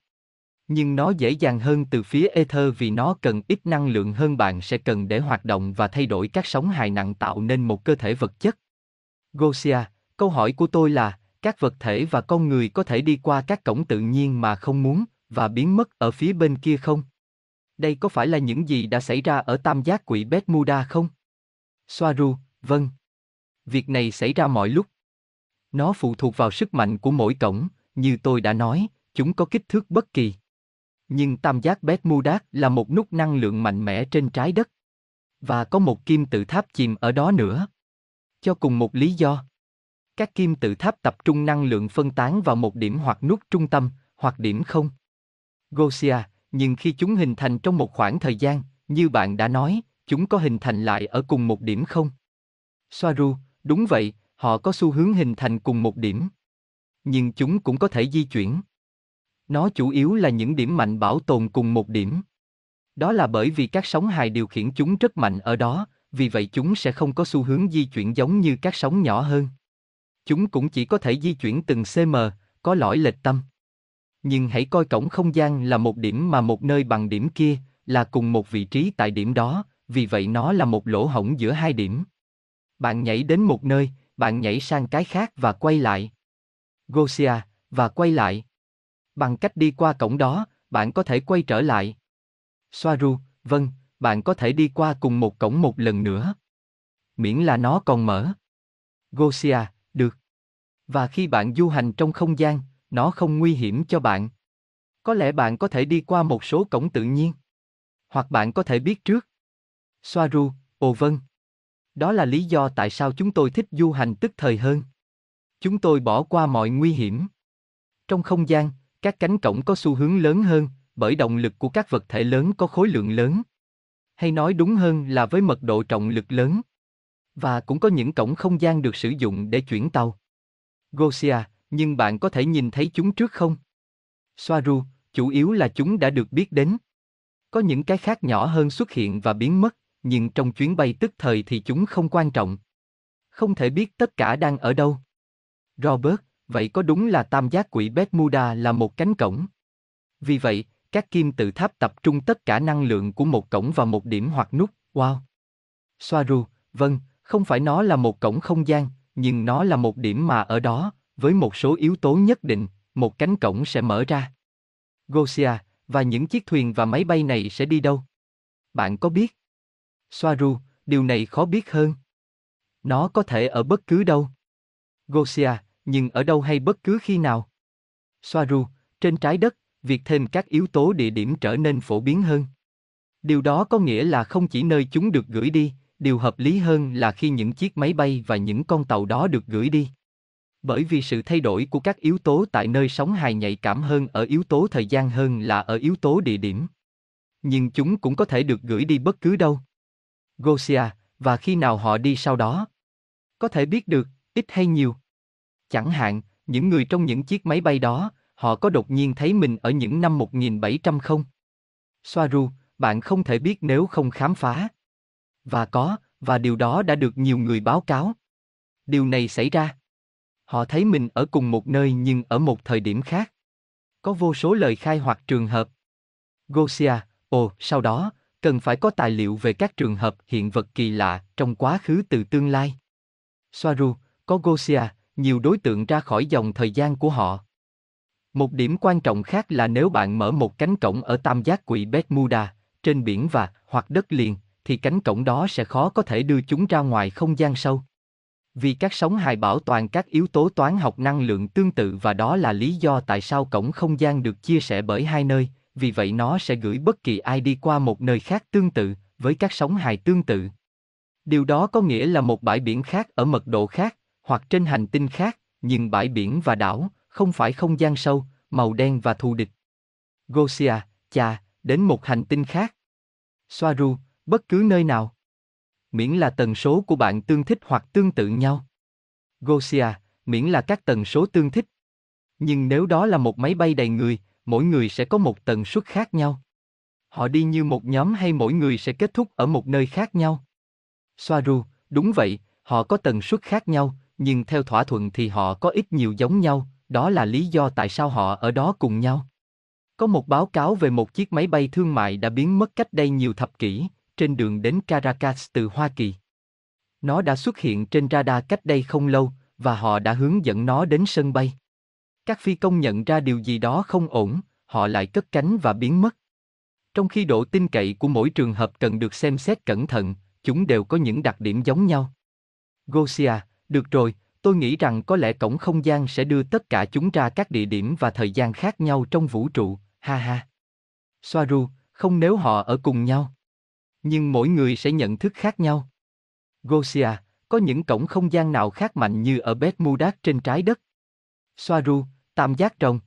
Nhưng 0.67 0.95
nó 0.95 1.09
dễ 1.09 1.29
dàng 1.29 1.59
hơn 1.59 1.85
từ 1.85 2.03
phía 2.03 2.27
ether 2.27 2.73
vì 2.77 2.91
nó 2.91 3.15
cần 3.21 3.41
ít 3.47 3.65
năng 3.65 3.87
lượng 3.87 4.13
hơn 4.13 4.37
bạn 4.37 4.61
sẽ 4.61 4.77
cần 4.77 5.07
để 5.07 5.19
hoạt 5.19 5.45
động 5.45 5.73
và 5.73 5.87
thay 5.87 6.05
đổi 6.05 6.27
các 6.27 6.45
sóng 6.45 6.69
hài 6.69 6.89
nặng 6.89 7.13
tạo 7.13 7.41
nên 7.41 7.61
một 7.61 7.83
cơ 7.83 7.95
thể 7.95 8.13
vật 8.13 8.39
chất. 8.39 8.57
Gosia, 9.33 9.79
câu 10.17 10.29
hỏi 10.29 10.51
của 10.51 10.67
tôi 10.67 10.89
là, 10.89 11.19
các 11.41 11.59
vật 11.59 11.73
thể 11.79 12.05
và 12.05 12.21
con 12.21 12.49
người 12.49 12.69
có 12.69 12.83
thể 12.83 13.01
đi 13.01 13.19
qua 13.23 13.41
các 13.41 13.63
cổng 13.63 13.85
tự 13.85 13.99
nhiên 13.99 14.41
mà 14.41 14.55
không 14.55 14.83
muốn, 14.83 15.05
và 15.29 15.47
biến 15.47 15.75
mất 15.75 15.99
ở 15.99 16.11
phía 16.11 16.33
bên 16.33 16.55
kia 16.55 16.77
không? 16.77 17.03
Đây 17.77 17.95
có 17.95 18.09
phải 18.09 18.27
là 18.27 18.37
những 18.37 18.69
gì 18.69 18.87
đã 18.87 18.99
xảy 18.99 19.21
ra 19.21 19.37
ở 19.37 19.57
tam 19.57 19.81
giác 19.81 20.05
quỷ 20.05 20.23
Bermuda 20.23 20.83
không? 20.83 21.07
Soaru, 21.87 22.35
vâng. 22.61 22.89
Việc 23.69 23.89
này 23.89 24.11
xảy 24.11 24.33
ra 24.33 24.47
mọi 24.47 24.69
lúc. 24.69 24.87
Nó 25.71 25.93
phụ 25.93 26.15
thuộc 26.15 26.37
vào 26.37 26.51
sức 26.51 26.73
mạnh 26.73 26.97
của 26.97 27.11
mỗi 27.11 27.33
cổng, 27.33 27.67
như 27.95 28.17
tôi 28.23 28.41
đã 28.41 28.53
nói, 28.53 28.87
chúng 29.13 29.33
có 29.33 29.45
kích 29.45 29.69
thước 29.69 29.91
bất 29.91 30.13
kỳ. 30.13 30.33
Nhưng 31.07 31.37
tam 31.37 31.61
giác 31.61 31.83
Bermuda 31.83 32.39
là 32.51 32.69
một 32.69 32.91
nút 32.91 33.13
năng 33.13 33.35
lượng 33.35 33.63
mạnh 33.63 33.85
mẽ 33.85 34.05
trên 34.05 34.29
trái 34.29 34.51
đất. 34.51 34.69
Và 35.41 35.63
có 35.63 35.79
một 35.79 36.05
kim 36.05 36.25
tự 36.25 36.45
tháp 36.45 36.65
chìm 36.73 36.95
ở 36.95 37.11
đó 37.11 37.31
nữa. 37.31 37.67
Cho 38.41 38.53
cùng 38.53 38.79
một 38.79 38.95
lý 38.95 39.13
do. 39.13 39.45
Các 40.17 40.35
kim 40.35 40.55
tự 40.55 40.75
tháp 40.75 41.01
tập 41.01 41.15
trung 41.25 41.45
năng 41.45 41.63
lượng 41.63 41.89
phân 41.89 42.11
tán 42.11 42.41
vào 42.41 42.55
một 42.55 42.75
điểm 42.75 42.97
hoặc 42.97 43.23
nút 43.23 43.39
trung 43.51 43.67
tâm, 43.67 43.89
hoặc 44.15 44.39
điểm 44.39 44.63
không. 44.63 44.89
Gosia, 45.71 46.17
nhưng 46.51 46.75
khi 46.75 46.91
chúng 46.91 47.15
hình 47.15 47.35
thành 47.35 47.59
trong 47.59 47.77
một 47.77 47.91
khoảng 47.93 48.19
thời 48.19 48.35
gian, 48.35 48.63
như 48.87 49.09
bạn 49.09 49.37
đã 49.37 49.47
nói, 49.47 49.81
chúng 50.07 50.27
có 50.27 50.37
hình 50.37 50.57
thành 50.59 50.85
lại 50.85 51.05
ở 51.05 51.21
cùng 51.27 51.47
một 51.47 51.61
điểm 51.61 51.85
không? 51.85 52.09
Soaru, 52.89 53.35
đúng 53.63 53.85
vậy, 53.85 54.13
họ 54.35 54.57
có 54.57 54.71
xu 54.71 54.91
hướng 54.91 55.13
hình 55.13 55.35
thành 55.35 55.59
cùng 55.59 55.83
một 55.83 55.97
điểm. 55.97 56.29
Nhưng 57.03 57.31
chúng 57.31 57.59
cũng 57.59 57.77
có 57.77 57.87
thể 57.87 58.09
di 58.09 58.23
chuyển. 58.23 58.61
Nó 59.47 59.69
chủ 59.69 59.89
yếu 59.89 60.15
là 60.15 60.29
những 60.29 60.55
điểm 60.55 60.77
mạnh 60.77 60.99
bảo 60.99 61.19
tồn 61.19 61.49
cùng 61.49 61.73
một 61.73 61.89
điểm. 61.89 62.21
Đó 62.95 63.11
là 63.11 63.27
bởi 63.27 63.49
vì 63.49 63.67
các 63.67 63.85
sóng 63.85 64.07
hài 64.07 64.29
điều 64.29 64.47
khiển 64.47 64.71
chúng 64.71 64.95
rất 64.95 65.17
mạnh 65.17 65.39
ở 65.39 65.55
đó, 65.55 65.87
vì 66.11 66.29
vậy 66.29 66.49
chúng 66.51 66.75
sẽ 66.75 66.91
không 66.91 67.13
có 67.13 67.25
xu 67.25 67.43
hướng 67.43 67.69
di 67.69 67.85
chuyển 67.85 68.17
giống 68.17 68.41
như 68.41 68.57
các 68.61 68.75
sóng 68.75 69.03
nhỏ 69.03 69.21
hơn. 69.21 69.47
Chúng 70.25 70.47
cũng 70.47 70.69
chỉ 70.69 70.85
có 70.85 70.97
thể 70.97 71.19
di 71.19 71.33
chuyển 71.33 71.63
từng 71.63 71.83
cm, 71.95 72.15
có 72.61 72.75
lõi 72.75 72.97
lệch 72.97 73.23
tâm. 73.23 73.41
Nhưng 74.23 74.49
hãy 74.49 74.65
coi 74.65 74.85
cổng 74.85 75.09
không 75.09 75.35
gian 75.35 75.63
là 75.63 75.77
một 75.77 75.97
điểm 75.97 76.31
mà 76.31 76.41
một 76.41 76.63
nơi 76.63 76.83
bằng 76.83 77.09
điểm 77.09 77.29
kia, 77.29 77.57
là 77.85 78.03
cùng 78.03 78.31
một 78.31 78.51
vị 78.51 78.63
trí 78.63 78.91
tại 78.97 79.11
điểm 79.11 79.33
đó, 79.33 79.63
vì 79.87 80.05
vậy 80.05 80.27
nó 80.27 80.53
là 80.53 80.65
một 80.65 80.87
lỗ 80.87 81.05
hổng 81.05 81.39
giữa 81.39 81.51
hai 81.51 81.73
điểm. 81.73 82.03
Bạn 82.79 83.03
nhảy 83.03 83.23
đến 83.23 83.41
một 83.41 83.63
nơi, 83.63 83.89
bạn 84.17 84.41
nhảy 84.41 84.59
sang 84.59 84.87
cái 84.87 85.03
khác 85.03 85.31
và 85.35 85.53
quay 85.53 85.79
lại. 85.79 86.11
Gosia, 86.87 87.33
và 87.71 87.89
quay 87.89 88.11
lại. 88.11 88.43
Bằng 89.15 89.37
cách 89.37 89.57
đi 89.57 89.71
qua 89.71 89.93
cổng 89.93 90.17
đó, 90.17 90.45
bạn 90.69 90.91
có 90.91 91.03
thể 91.03 91.19
quay 91.19 91.41
trở 91.41 91.61
lại. 91.61 91.97
Soaru, 92.71 93.17
vâng, 93.43 93.69
bạn 93.99 94.21
có 94.21 94.33
thể 94.33 94.53
đi 94.53 94.71
qua 94.73 94.95
cùng 94.99 95.19
một 95.19 95.39
cổng 95.39 95.61
một 95.61 95.79
lần 95.79 96.03
nữa. 96.03 96.33
Miễn 97.17 97.37
là 97.37 97.57
nó 97.57 97.79
còn 97.79 98.05
mở. 98.05 98.33
Gosia, 99.11 99.59
được. 99.93 100.17
Và 100.87 101.07
khi 101.07 101.27
bạn 101.27 101.55
du 101.55 101.69
hành 101.69 101.93
trong 101.93 102.13
không 102.13 102.39
gian, 102.39 102.61
nó 102.89 103.11
không 103.11 103.39
nguy 103.39 103.53
hiểm 103.53 103.85
cho 103.85 103.99
bạn. 103.99 104.29
Có 105.03 105.13
lẽ 105.13 105.31
bạn 105.31 105.57
có 105.57 105.67
thể 105.67 105.85
đi 105.85 106.01
qua 106.01 106.23
một 106.23 106.43
số 106.43 106.63
cổng 106.63 106.89
tự 106.89 107.03
nhiên. 107.03 107.33
Hoặc 108.09 108.31
bạn 108.31 108.53
có 108.53 108.63
thể 108.63 108.79
biết 108.79 109.05
trước. 109.05 109.27
Soaru, 110.03 110.51
ồ 110.77 110.93
vâng. 110.93 111.19
Đó 111.99 112.11
là 112.11 112.25
lý 112.25 112.43
do 112.43 112.69
tại 112.69 112.89
sao 112.89 113.11
chúng 113.11 113.31
tôi 113.31 113.49
thích 113.49 113.65
du 113.71 113.91
hành 113.91 114.15
tức 114.15 114.31
thời 114.37 114.57
hơn. 114.57 114.83
Chúng 115.59 115.79
tôi 115.79 115.99
bỏ 115.99 116.23
qua 116.23 116.45
mọi 116.45 116.69
nguy 116.69 116.91
hiểm. 116.93 117.27
Trong 118.07 118.23
không 118.23 118.49
gian, 118.49 118.71
các 119.01 119.19
cánh 119.19 119.37
cổng 119.37 119.61
có 119.65 119.75
xu 119.75 119.95
hướng 119.95 120.17
lớn 120.17 120.43
hơn, 120.43 120.67
bởi 120.95 121.15
động 121.15 121.37
lực 121.37 121.53
của 121.59 121.69
các 121.69 121.89
vật 121.89 122.05
thể 122.09 122.23
lớn 122.23 122.53
có 122.53 122.67
khối 122.67 122.87
lượng 122.87 123.09
lớn. 123.09 123.41
Hay 124.15 124.31
nói 124.31 124.53
đúng 124.53 124.75
hơn 124.75 125.09
là 125.09 125.25
với 125.25 125.41
mật 125.41 125.63
độ 125.63 125.83
trọng 125.83 126.09
lực 126.09 126.31
lớn. 126.31 126.61
Và 127.35 127.59
cũng 127.59 127.79
có 127.79 127.89
những 127.89 128.13
cổng 128.13 128.35
không 128.35 128.61
gian 128.61 128.81
được 128.81 128.95
sử 128.95 129.09
dụng 129.09 129.49
để 129.49 129.61
chuyển 129.61 129.89
tàu. 129.89 130.19
Gosia, 130.91 131.37
nhưng 131.69 131.97
bạn 131.97 132.19
có 132.19 132.29
thể 132.29 132.45
nhìn 132.45 132.71
thấy 132.71 132.91
chúng 132.93 133.11
trước 133.11 133.31
không? 133.31 133.57
Soaru, 134.37 134.83
chủ 135.13 135.27
yếu 135.27 135.51
là 135.51 135.67
chúng 135.67 135.99
đã 135.99 136.09
được 136.09 136.31
biết 136.31 136.51
đến. 136.51 136.77
Có 137.51 137.59
những 137.59 137.83
cái 137.83 137.97
khác 137.97 138.23
nhỏ 138.23 138.45
hơn 138.45 138.69
xuất 138.69 138.91
hiện 138.91 139.21
và 139.21 139.33
biến 139.33 139.61
mất, 139.61 139.75
nhưng 140.03 140.29
trong 140.29 140.51
chuyến 140.51 140.75
bay 140.75 140.93
tức 140.99 141.13
thời 141.17 141.43
thì 141.43 141.59
chúng 141.59 141.85
không 141.85 142.09
quan 142.09 142.31
trọng. 142.31 142.57
Không 143.29 143.55
thể 143.55 143.69
biết 143.69 143.97
tất 143.97 144.17
cả 144.17 144.35
đang 144.35 144.57
ở 144.57 144.73
đâu. 144.73 144.97
Robert, 145.77 146.15
vậy 146.47 146.69
có 146.69 146.81
đúng 146.81 147.07
là 147.07 147.23
tam 147.23 147.49
giác 147.49 147.67
quỷ 147.71 147.89
Bermuda 147.89 148.53
là 148.53 148.71
một 148.71 148.97
cánh 148.97 149.13
cổng? 149.13 149.45
Vì 150.21 150.37
vậy, 150.37 150.65
các 150.91 151.11
kim 151.11 151.31
tự 151.31 151.51
tháp 151.51 151.79
tập 151.79 152.03
trung 152.03 152.21
tất 152.21 152.45
cả 152.45 152.59
năng 152.59 152.83
lượng 152.83 153.13
của 153.13 153.25
một 153.25 153.49
cổng 153.49 153.71
vào 153.71 153.85
một 153.85 154.05
điểm 154.05 154.29
hoặc 154.29 154.53
nút, 154.53 154.69
wow. 154.93 155.17
Soaru, 155.99 156.45
vâng, 156.73 156.99
không 157.21 157.45
phải 157.45 157.59
nó 157.59 157.81
là 157.81 157.95
một 157.95 158.19
cổng 158.19 158.39
không 158.39 158.67
gian, 158.67 158.87
nhưng 159.15 159.45
nó 159.45 159.63
là 159.63 159.75
một 159.75 159.97
điểm 159.97 160.27
mà 160.27 160.41
ở 160.41 160.59
đó, 160.59 160.93
với 161.17 161.33
một 161.33 161.55
số 161.55 161.75
yếu 161.75 161.95
tố 161.95 162.15
nhất 162.15 162.43
định, 162.43 162.67
một 162.95 163.17
cánh 163.17 163.35
cổng 163.35 163.65
sẽ 163.65 163.81
mở 163.81 164.03
ra. 164.07 164.31
Gosia, 165.07 165.51
và 165.87 166.01
những 166.01 166.27
chiếc 166.27 166.45
thuyền 166.45 166.73
và 166.73 166.85
máy 166.85 167.03
bay 167.03 167.23
này 167.23 167.49
sẽ 167.49 167.65
đi 167.65 167.79
đâu? 167.79 168.03
Bạn 168.73 168.97
có 168.97 169.09
biết? 169.09 169.38
Soaru, 170.11 170.57
điều 170.85 171.03
này 171.03 171.25
khó 171.25 171.45
biết 171.45 171.71
hơn. 171.71 171.93
Nó 172.83 173.07
có 173.07 173.23
thể 173.23 173.47
ở 173.47 173.63
bất 173.63 173.87
cứ 173.87 174.03
đâu. 174.03 174.29
Gosia, 175.07 175.51
nhưng 175.85 176.09
ở 176.09 176.23
đâu 176.23 176.41
hay 176.41 176.59
bất 176.59 176.83
cứ 176.83 176.97
khi 177.01 177.17
nào? 177.17 177.49
Soaru, 178.21 178.65
trên 179.01 179.17
trái 179.17 179.37
đất, 179.37 179.55
việc 179.83 180.01
thêm 180.05 180.27
các 180.27 180.45
yếu 180.45 180.67
tố 180.67 180.93
địa 180.93 181.09
điểm 181.09 181.35
trở 181.35 181.57
nên 181.57 181.81
phổ 181.81 181.99
biến 181.99 182.21
hơn. 182.21 182.45
Điều 183.21 183.41
đó 183.41 183.63
có 183.63 183.79
nghĩa 183.79 184.03
là 184.03 184.23
không 184.23 184.47
chỉ 184.47 184.63
nơi 184.63 184.87
chúng 184.91 185.11
được 185.11 185.27
gửi 185.27 185.49
đi, 185.49 185.73
điều 185.99 186.17
hợp 186.17 186.39
lý 186.39 186.57
hơn 186.57 186.93
là 186.93 187.11
khi 187.11 187.29
những 187.29 187.51
chiếc 187.51 187.77
máy 187.77 187.93
bay 187.93 188.23
và 188.27 188.37
những 188.37 188.63
con 188.63 188.85
tàu 188.85 189.05
đó 189.05 189.27
được 189.27 189.45
gửi 189.47 189.69
đi. 189.69 189.89
Bởi 190.61 190.83
vì 190.83 191.01
sự 191.01 191.21
thay 191.21 191.39
đổi 191.39 191.67
của 191.69 191.79
các 191.79 191.97
yếu 191.97 192.17
tố 192.17 192.45
tại 192.51 192.67
nơi 192.67 192.89
sống 192.89 193.13
hài 193.13 193.33
nhạy 193.33 193.55
cảm 193.55 193.81
hơn 193.81 194.07
ở 194.13 194.23
yếu 194.23 194.43
tố 194.43 194.67
thời 194.71 194.85
gian 194.85 195.09
hơn 195.09 195.39
là 195.39 195.59
ở 195.59 195.75
yếu 195.75 195.95
tố 195.95 196.21
địa 196.21 196.37
điểm. 196.37 196.67
Nhưng 197.41 197.71
chúng 197.71 197.97
cũng 197.97 198.15
có 198.15 198.25
thể 198.25 198.43
được 198.43 198.61
gửi 198.61 198.85
đi 198.85 198.99
bất 198.99 199.21
cứ 199.21 199.35
đâu. 199.35 199.59
Gosia, 200.39 200.83
và 201.19 201.37
khi 201.37 201.55
nào 201.55 201.77
họ 201.77 201.97
đi 201.97 202.15
sau 202.15 202.35
đó? 202.35 202.67
Có 203.39 203.47
thể 203.47 203.65
biết 203.65 203.87
được, 203.87 204.07
ít 204.33 204.45
hay 204.47 204.65
nhiều. 204.65 204.95
Chẳng 205.69 205.91
hạn, 205.91 206.21
những 206.47 206.69
người 206.69 206.85
trong 206.85 207.05
những 207.05 207.23
chiếc 207.23 207.45
máy 207.45 207.61
bay 207.61 207.79
đó, 207.79 208.11
họ 208.35 208.55
có 208.55 208.69
đột 208.69 208.91
nhiên 208.91 209.15
thấy 209.15 209.33
mình 209.33 209.57
ở 209.61 209.69
những 209.71 210.01
năm 210.01 210.17
1700 210.17 210.99
không? 210.99 211.23
Soaru, 212.03 212.49
bạn 212.77 213.01
không 213.01 213.23
thể 213.23 213.39
biết 213.39 213.57
nếu 213.61 213.87
không 213.87 214.09
khám 214.09 214.35
phá. 214.35 214.67
Và 215.43 215.65
có, 215.65 215.97
và 216.19 216.37
điều 216.37 216.55
đó 216.55 216.81
đã 216.81 216.95
được 216.95 217.17
nhiều 217.17 217.37
người 217.37 217.59
báo 217.59 217.81
cáo. 217.81 218.13
Điều 218.85 219.05
này 219.05 219.27
xảy 219.27 219.49
ra. 219.49 219.77
Họ 220.45 220.65
thấy 220.65 220.85
mình 220.85 221.09
ở 221.13 221.25
cùng 221.25 221.51
một 221.51 221.67
nơi 221.67 221.93
nhưng 221.93 222.23
ở 222.29 222.39
một 222.39 222.65
thời 222.65 222.79
điểm 222.79 223.01
khác. 223.01 223.33
Có 224.01 224.13
vô 224.13 224.33
số 224.33 224.53
lời 224.53 224.75
khai 224.75 224.97
hoặc 224.97 225.21
trường 225.27 225.47
hợp. 225.47 225.69
Gosia, 226.47 226.93
ồ, 227.29 227.51
sau 227.59 227.81
đó, 227.81 228.11
cần 228.41 228.59
phải 228.59 228.75
có 228.75 228.89
tài 228.89 229.11
liệu 229.11 229.35
về 229.35 229.53
các 229.53 229.77
trường 229.77 229.95
hợp 229.95 230.15
hiện 230.27 230.49
vật 230.49 230.67
kỳ 230.75 230.89
lạ 230.89 231.23
trong 231.37 231.55
quá 231.55 231.79
khứ 231.83 232.01
từ 232.09 232.23
tương 232.23 232.47
lai. 232.47 232.75
Soaru, 233.51 233.95
có 234.25 234.37
Gosia, 234.37 234.81
nhiều 235.15 235.39
đối 235.39 235.57
tượng 235.57 235.85
ra 235.85 235.99
khỏi 235.99 236.25
dòng 236.25 236.53
thời 236.53 236.71
gian 236.71 236.95
của 236.95 237.09
họ. 237.09 237.39
Một 238.33 238.53
điểm 238.53 238.77
quan 238.77 239.01
trọng 239.01 239.23
khác 239.23 239.45
là 239.49 239.67
nếu 239.67 239.89
bạn 239.89 240.17
mở 240.17 240.31
một 240.31 240.57
cánh 240.57 240.75
cổng 240.75 241.03
ở 241.03 241.17
tam 241.17 241.43
giác 241.43 241.65
quỷ 241.65 241.85
Bermuda, 241.85 242.53
trên 242.83 243.03
biển 243.03 243.27
và 243.27 243.49
hoặc 243.65 243.89
đất 243.89 244.11
liền, 244.11 244.35
thì 244.65 244.77
cánh 244.77 245.01
cổng 245.01 245.23
đó 245.23 245.47
sẽ 245.49 245.63
khó 245.63 245.89
có 245.89 246.01
thể 246.01 246.23
đưa 246.23 246.41
chúng 246.41 246.65
ra 246.65 246.79
ngoài 246.79 247.09
không 247.09 247.39
gian 247.39 247.55
sâu. 247.55 247.83
Vì 248.55 248.73
các 248.73 248.93
sóng 248.93 249.17
hài 249.17 249.35
bảo 249.35 249.59
toàn 249.59 249.87
các 249.87 250.05
yếu 250.05 250.27
tố 250.27 250.49
toán 250.49 250.77
học 250.77 250.99
năng 250.99 251.21
lượng 251.21 251.47
tương 251.47 251.71
tự 251.71 251.97
và 252.01 252.13
đó 252.13 252.35
là 252.35 252.53
lý 252.53 252.73
do 252.73 252.99
tại 252.99 253.21
sao 253.21 253.45
cổng 253.45 253.71
không 253.71 253.99
gian 253.99 254.23
được 254.23 254.43
chia 254.43 254.59
sẻ 254.59 254.81
bởi 254.81 255.05
hai 255.05 255.23
nơi, 255.23 255.49
vì 255.79 255.91
vậy 255.91 256.11
nó 256.11 256.37
sẽ 256.37 256.55
gửi 256.55 256.79
bất 256.79 257.03
kỳ 257.03 257.17
ai 257.17 257.41
đi 257.41 257.57
qua 257.61 257.79
một 257.79 258.01
nơi 258.01 258.19
khác 258.19 258.43
tương 258.51 258.71
tự, 258.71 258.95
với 259.17 259.35
các 259.35 259.53
sóng 259.53 259.75
hài 259.75 259.97
tương 259.97 260.23
tự. 260.23 260.49
Điều 261.25 261.45
đó 261.45 261.67
có 261.67 261.81
nghĩa 261.81 262.05
là 262.05 262.21
một 262.21 262.43
bãi 262.43 262.59
biển 262.59 262.83
khác 262.83 263.07
ở 263.15 263.25
mật 263.25 263.47
độ 263.47 263.67
khác, 263.67 263.95
hoặc 264.21 264.43
trên 264.49 264.65
hành 264.65 264.87
tinh 264.87 265.07
khác, 265.07 265.39
nhưng 265.61 265.91
bãi 265.91 266.07
biển 266.07 266.41
và 266.43 266.55
đảo, 266.55 266.91
không 267.07 267.31
phải 267.31 267.53
không 267.53 267.79
gian 267.79 267.95
sâu, 267.95 268.25
màu 268.49 268.73
đen 268.73 268.99
và 268.99 269.13
thù 269.13 269.33
địch. 269.33 269.49
Gosia, 270.27 270.73
cha, 271.11 271.43
đến 271.63 271.81
một 271.81 272.05
hành 272.05 272.25
tinh 272.25 272.45
khác. 272.45 272.75
Soaru, 273.49 273.97
bất 274.25 274.49
cứ 274.49 274.63
nơi 274.65 274.83
nào. 274.83 275.15
Miễn 275.91 276.11
là 276.11 276.29
tần 276.29 276.55
số 276.55 276.81
của 276.81 276.95
bạn 276.95 277.21
tương 277.21 277.43
thích 277.43 277.59
hoặc 277.65 277.85
tương 277.93 278.11
tự 278.11 278.27
nhau. 278.27 278.65
Gosia, 279.41 279.87
miễn 280.25 280.45
là 280.45 280.61
các 280.61 280.85
tần 280.85 281.05
số 281.05 281.25
tương 281.25 281.51
thích. 281.51 281.65
Nhưng 282.39 282.67
nếu 282.67 282.85
đó 282.85 283.05
là 283.05 283.17
một 283.17 283.39
máy 283.39 283.53
bay 283.55 283.73
đầy 283.73 283.89
người, 283.89 284.19
mỗi 284.49 284.63
người 284.63 284.89
sẽ 284.89 285.05
có 285.05 285.17
một 285.17 285.45
tần 285.45 285.65
suất 285.65 285.85
khác 285.85 286.13
nhau. 286.13 286.41
Họ 287.09 287.27
đi 287.27 287.43
như 287.43 287.63
một 287.63 287.85
nhóm 287.85 288.13
hay 288.13 288.33
mỗi 288.33 288.53
người 288.53 288.77
sẽ 288.77 288.93
kết 288.93 289.13
thúc 289.13 289.27
ở 289.35 289.45
một 289.45 289.67
nơi 289.67 289.85
khác 289.85 290.15
nhau? 290.15 290.43
Soaru, 291.17 291.63
đúng 291.89 292.11
vậy, 292.15 292.39
họ 292.63 292.83
có 292.83 292.97
tần 292.97 293.21
suất 293.21 293.41
khác 293.41 293.67
nhau, 293.67 293.95
nhưng 294.17 294.45
theo 294.45 294.63
thỏa 294.63 294.83
thuận 294.83 295.11
thì 295.11 295.27
họ 295.27 295.53
có 295.53 295.69
ít 295.69 295.93
nhiều 295.93 296.13
giống 296.17 296.39
nhau, 296.39 296.67
đó 296.89 297.09
là 297.09 297.25
lý 297.25 297.45
do 297.45 297.69
tại 297.69 297.89
sao 297.89 298.09
họ 298.09 298.35
ở 298.35 298.51
đó 298.51 298.75
cùng 298.79 298.99
nhau. 298.99 299.27
Có 299.97 300.07
một 300.07 300.27
báo 300.27 300.45
cáo 300.45 300.75
về 300.75 300.89
một 300.89 301.13
chiếc 301.13 301.33
máy 301.33 301.47
bay 301.47 301.69
thương 301.71 301.95
mại 301.95 302.17
đã 302.17 302.29
biến 302.29 302.59
mất 302.59 302.75
cách 302.75 302.93
đây 302.93 303.09
nhiều 303.09 303.33
thập 303.33 303.59
kỷ, 303.59 303.87
trên 304.17 304.37
đường 304.37 304.61
đến 304.61 304.81
Caracas 304.81 305.47
từ 305.53 305.69
Hoa 305.73 305.87
Kỳ. 305.87 306.15
Nó 307.01 307.21
đã 307.21 307.35
xuất 307.35 307.59
hiện 307.59 307.85
trên 307.85 308.07
radar 308.11 308.43
cách 308.47 308.65
đây 308.65 308.83
không 308.83 309.07
lâu, 309.07 309.31
và 309.57 309.75
họ 309.75 309.99
đã 309.99 310.13
hướng 310.13 310.45
dẫn 310.45 310.65
nó 310.65 310.85
đến 310.85 311.03
sân 311.07 311.33
bay. 311.33 311.53
Các 312.29 312.39
phi 312.39 312.55
công 312.55 312.79
nhận 312.79 313.03
ra 313.03 313.19
điều 313.19 313.37
gì 313.37 313.57
đó 313.57 313.83
không 313.87 314.07
ổn, 314.09 314.39
họ 314.65 314.87
lại 314.87 315.07
cất 315.07 315.31
cánh 315.31 315.57
và 315.57 315.73
biến 315.73 316.01
mất. 316.01 316.15
Trong 316.93 317.07
khi 317.07 317.25
độ 317.25 317.45
tin 317.45 317.67
cậy 317.67 317.95
của 317.99 318.07
mỗi 318.07 318.29
trường 318.29 318.53
hợp 318.53 318.79
cần 318.79 318.99
được 318.99 319.13
xem 319.13 319.37
xét 319.37 319.65
cẩn 319.65 319.87
thận, 319.87 320.15
chúng 320.43 320.67
đều 320.67 320.83
có 320.83 320.97
những 320.97 321.23
đặc 321.23 321.41
điểm 321.41 321.61
giống 321.63 321.85
nhau. 321.85 322.13
Gosia, 322.87 323.33
được 323.69 323.91
rồi, 323.91 324.15
tôi 324.41 324.55
nghĩ 324.55 324.75
rằng 324.75 325.03
có 325.03 325.15
lẽ 325.15 325.33
cổng 325.33 325.57
không 325.57 325.85
gian 325.85 326.07
sẽ 326.07 326.23
đưa 326.23 326.43
tất 326.43 326.69
cả 326.69 326.85
chúng 326.85 327.09
ra 327.09 327.29
các 327.29 327.51
địa 327.51 327.65
điểm 327.65 327.95
và 327.99 328.09
thời 328.09 328.31
gian 328.31 328.53
khác 328.53 328.81
nhau 328.81 329.05
trong 329.11 329.27
vũ 329.27 329.49
trụ, 329.49 329.79
ha 329.99 330.15
ha. 330.15 330.47
Soaru, 331.21 331.69
không 331.91 332.19
nếu 332.19 332.35
họ 332.37 332.63
ở 332.63 332.77
cùng 332.83 333.05
nhau. 333.05 333.33
Nhưng 334.03 334.31
mỗi 334.31 334.47
người 334.47 334.75
sẽ 334.75 334.91
nhận 334.91 335.17
thức 335.17 335.33
khác 335.35 335.59
nhau. 335.59 335.89
Gosia, 336.63 337.09
có 337.49 337.57
những 337.57 337.83
cổng 337.83 338.07
không 338.07 338.31
gian 338.31 338.51
nào 338.51 338.69
khác 338.69 338.97
mạnh 338.97 339.21
như 339.21 339.39
ở 339.39 339.53
Bermuda 339.53 340.11
trên 340.23 340.39
trái 340.39 340.61
đất? 340.61 340.79
Soaru, 341.57 342.05
Tam 342.39 342.55
giác 342.55 342.79
trong 342.79 342.99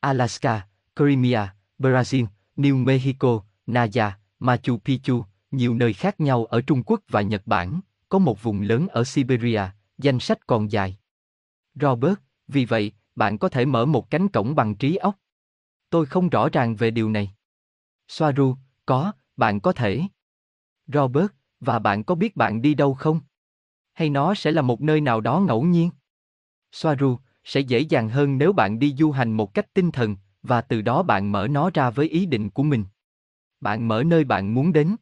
Alaska, 0.00 0.68
Crimea, 0.96 1.54
Brazil, 1.78 2.26
New 2.56 2.84
Mexico, 2.84 3.42
Naya, 3.66 4.18
Machu 4.38 4.78
Picchu, 4.78 5.24
nhiều 5.50 5.74
nơi 5.74 5.92
khác 5.92 6.20
nhau 6.20 6.44
ở 6.44 6.60
Trung 6.60 6.82
Quốc 6.86 7.00
và 7.08 7.22
Nhật 7.22 7.42
Bản, 7.46 7.80
có 8.08 8.18
một 8.18 8.42
vùng 8.42 8.62
lớn 8.62 8.88
ở 8.88 9.04
Siberia, 9.04 9.62
danh 9.98 10.20
sách 10.20 10.46
còn 10.46 10.70
dài. 10.72 10.98
Robert, 11.74 12.14
vì 12.48 12.64
vậy, 12.64 12.92
bạn 13.14 13.38
có 13.38 13.48
thể 13.48 13.64
mở 13.64 13.86
một 13.86 14.10
cánh 14.10 14.28
cổng 14.28 14.54
bằng 14.54 14.74
trí 14.74 14.96
óc. 14.96 15.16
Tôi 15.90 16.06
không 16.06 16.28
rõ 16.28 16.48
ràng 16.48 16.76
về 16.76 16.90
điều 16.90 17.10
này. 17.10 17.34
Soaru, 18.08 18.56
có, 18.86 19.12
bạn 19.36 19.60
có 19.60 19.72
thể. 19.72 20.02
Robert, 20.86 21.28
và 21.60 21.78
bạn 21.78 22.04
có 22.04 22.14
biết 22.14 22.36
bạn 22.36 22.62
đi 22.62 22.74
đâu 22.74 22.94
không? 22.94 23.20
Hay 23.92 24.10
nó 24.10 24.34
sẽ 24.34 24.52
là 24.52 24.62
một 24.62 24.80
nơi 24.80 25.00
nào 25.00 25.20
đó 25.20 25.40
ngẫu 25.40 25.62
nhiên? 25.62 25.90
Soaru, 26.72 27.18
sẽ 27.46 27.60
dễ 27.60 27.80
dàng 27.80 28.08
hơn 28.08 28.38
nếu 28.38 28.52
bạn 28.52 28.78
đi 28.78 28.94
du 28.98 29.10
hành 29.10 29.32
một 29.32 29.54
cách 29.54 29.74
tinh 29.74 29.90
thần, 29.90 30.16
và 30.42 30.60
từ 30.60 30.82
đó 30.82 31.02
bạn 31.02 31.32
mở 31.32 31.48
nó 31.50 31.70
ra 31.74 31.90
với 31.90 32.08
ý 32.08 32.26
định 32.26 32.50
của 32.50 32.62
mình. 32.62 32.84
Bạn 33.60 33.88
mở 33.88 34.02
nơi 34.06 34.24
bạn 34.24 34.54
muốn 34.54 34.72
đến. 34.72 34.96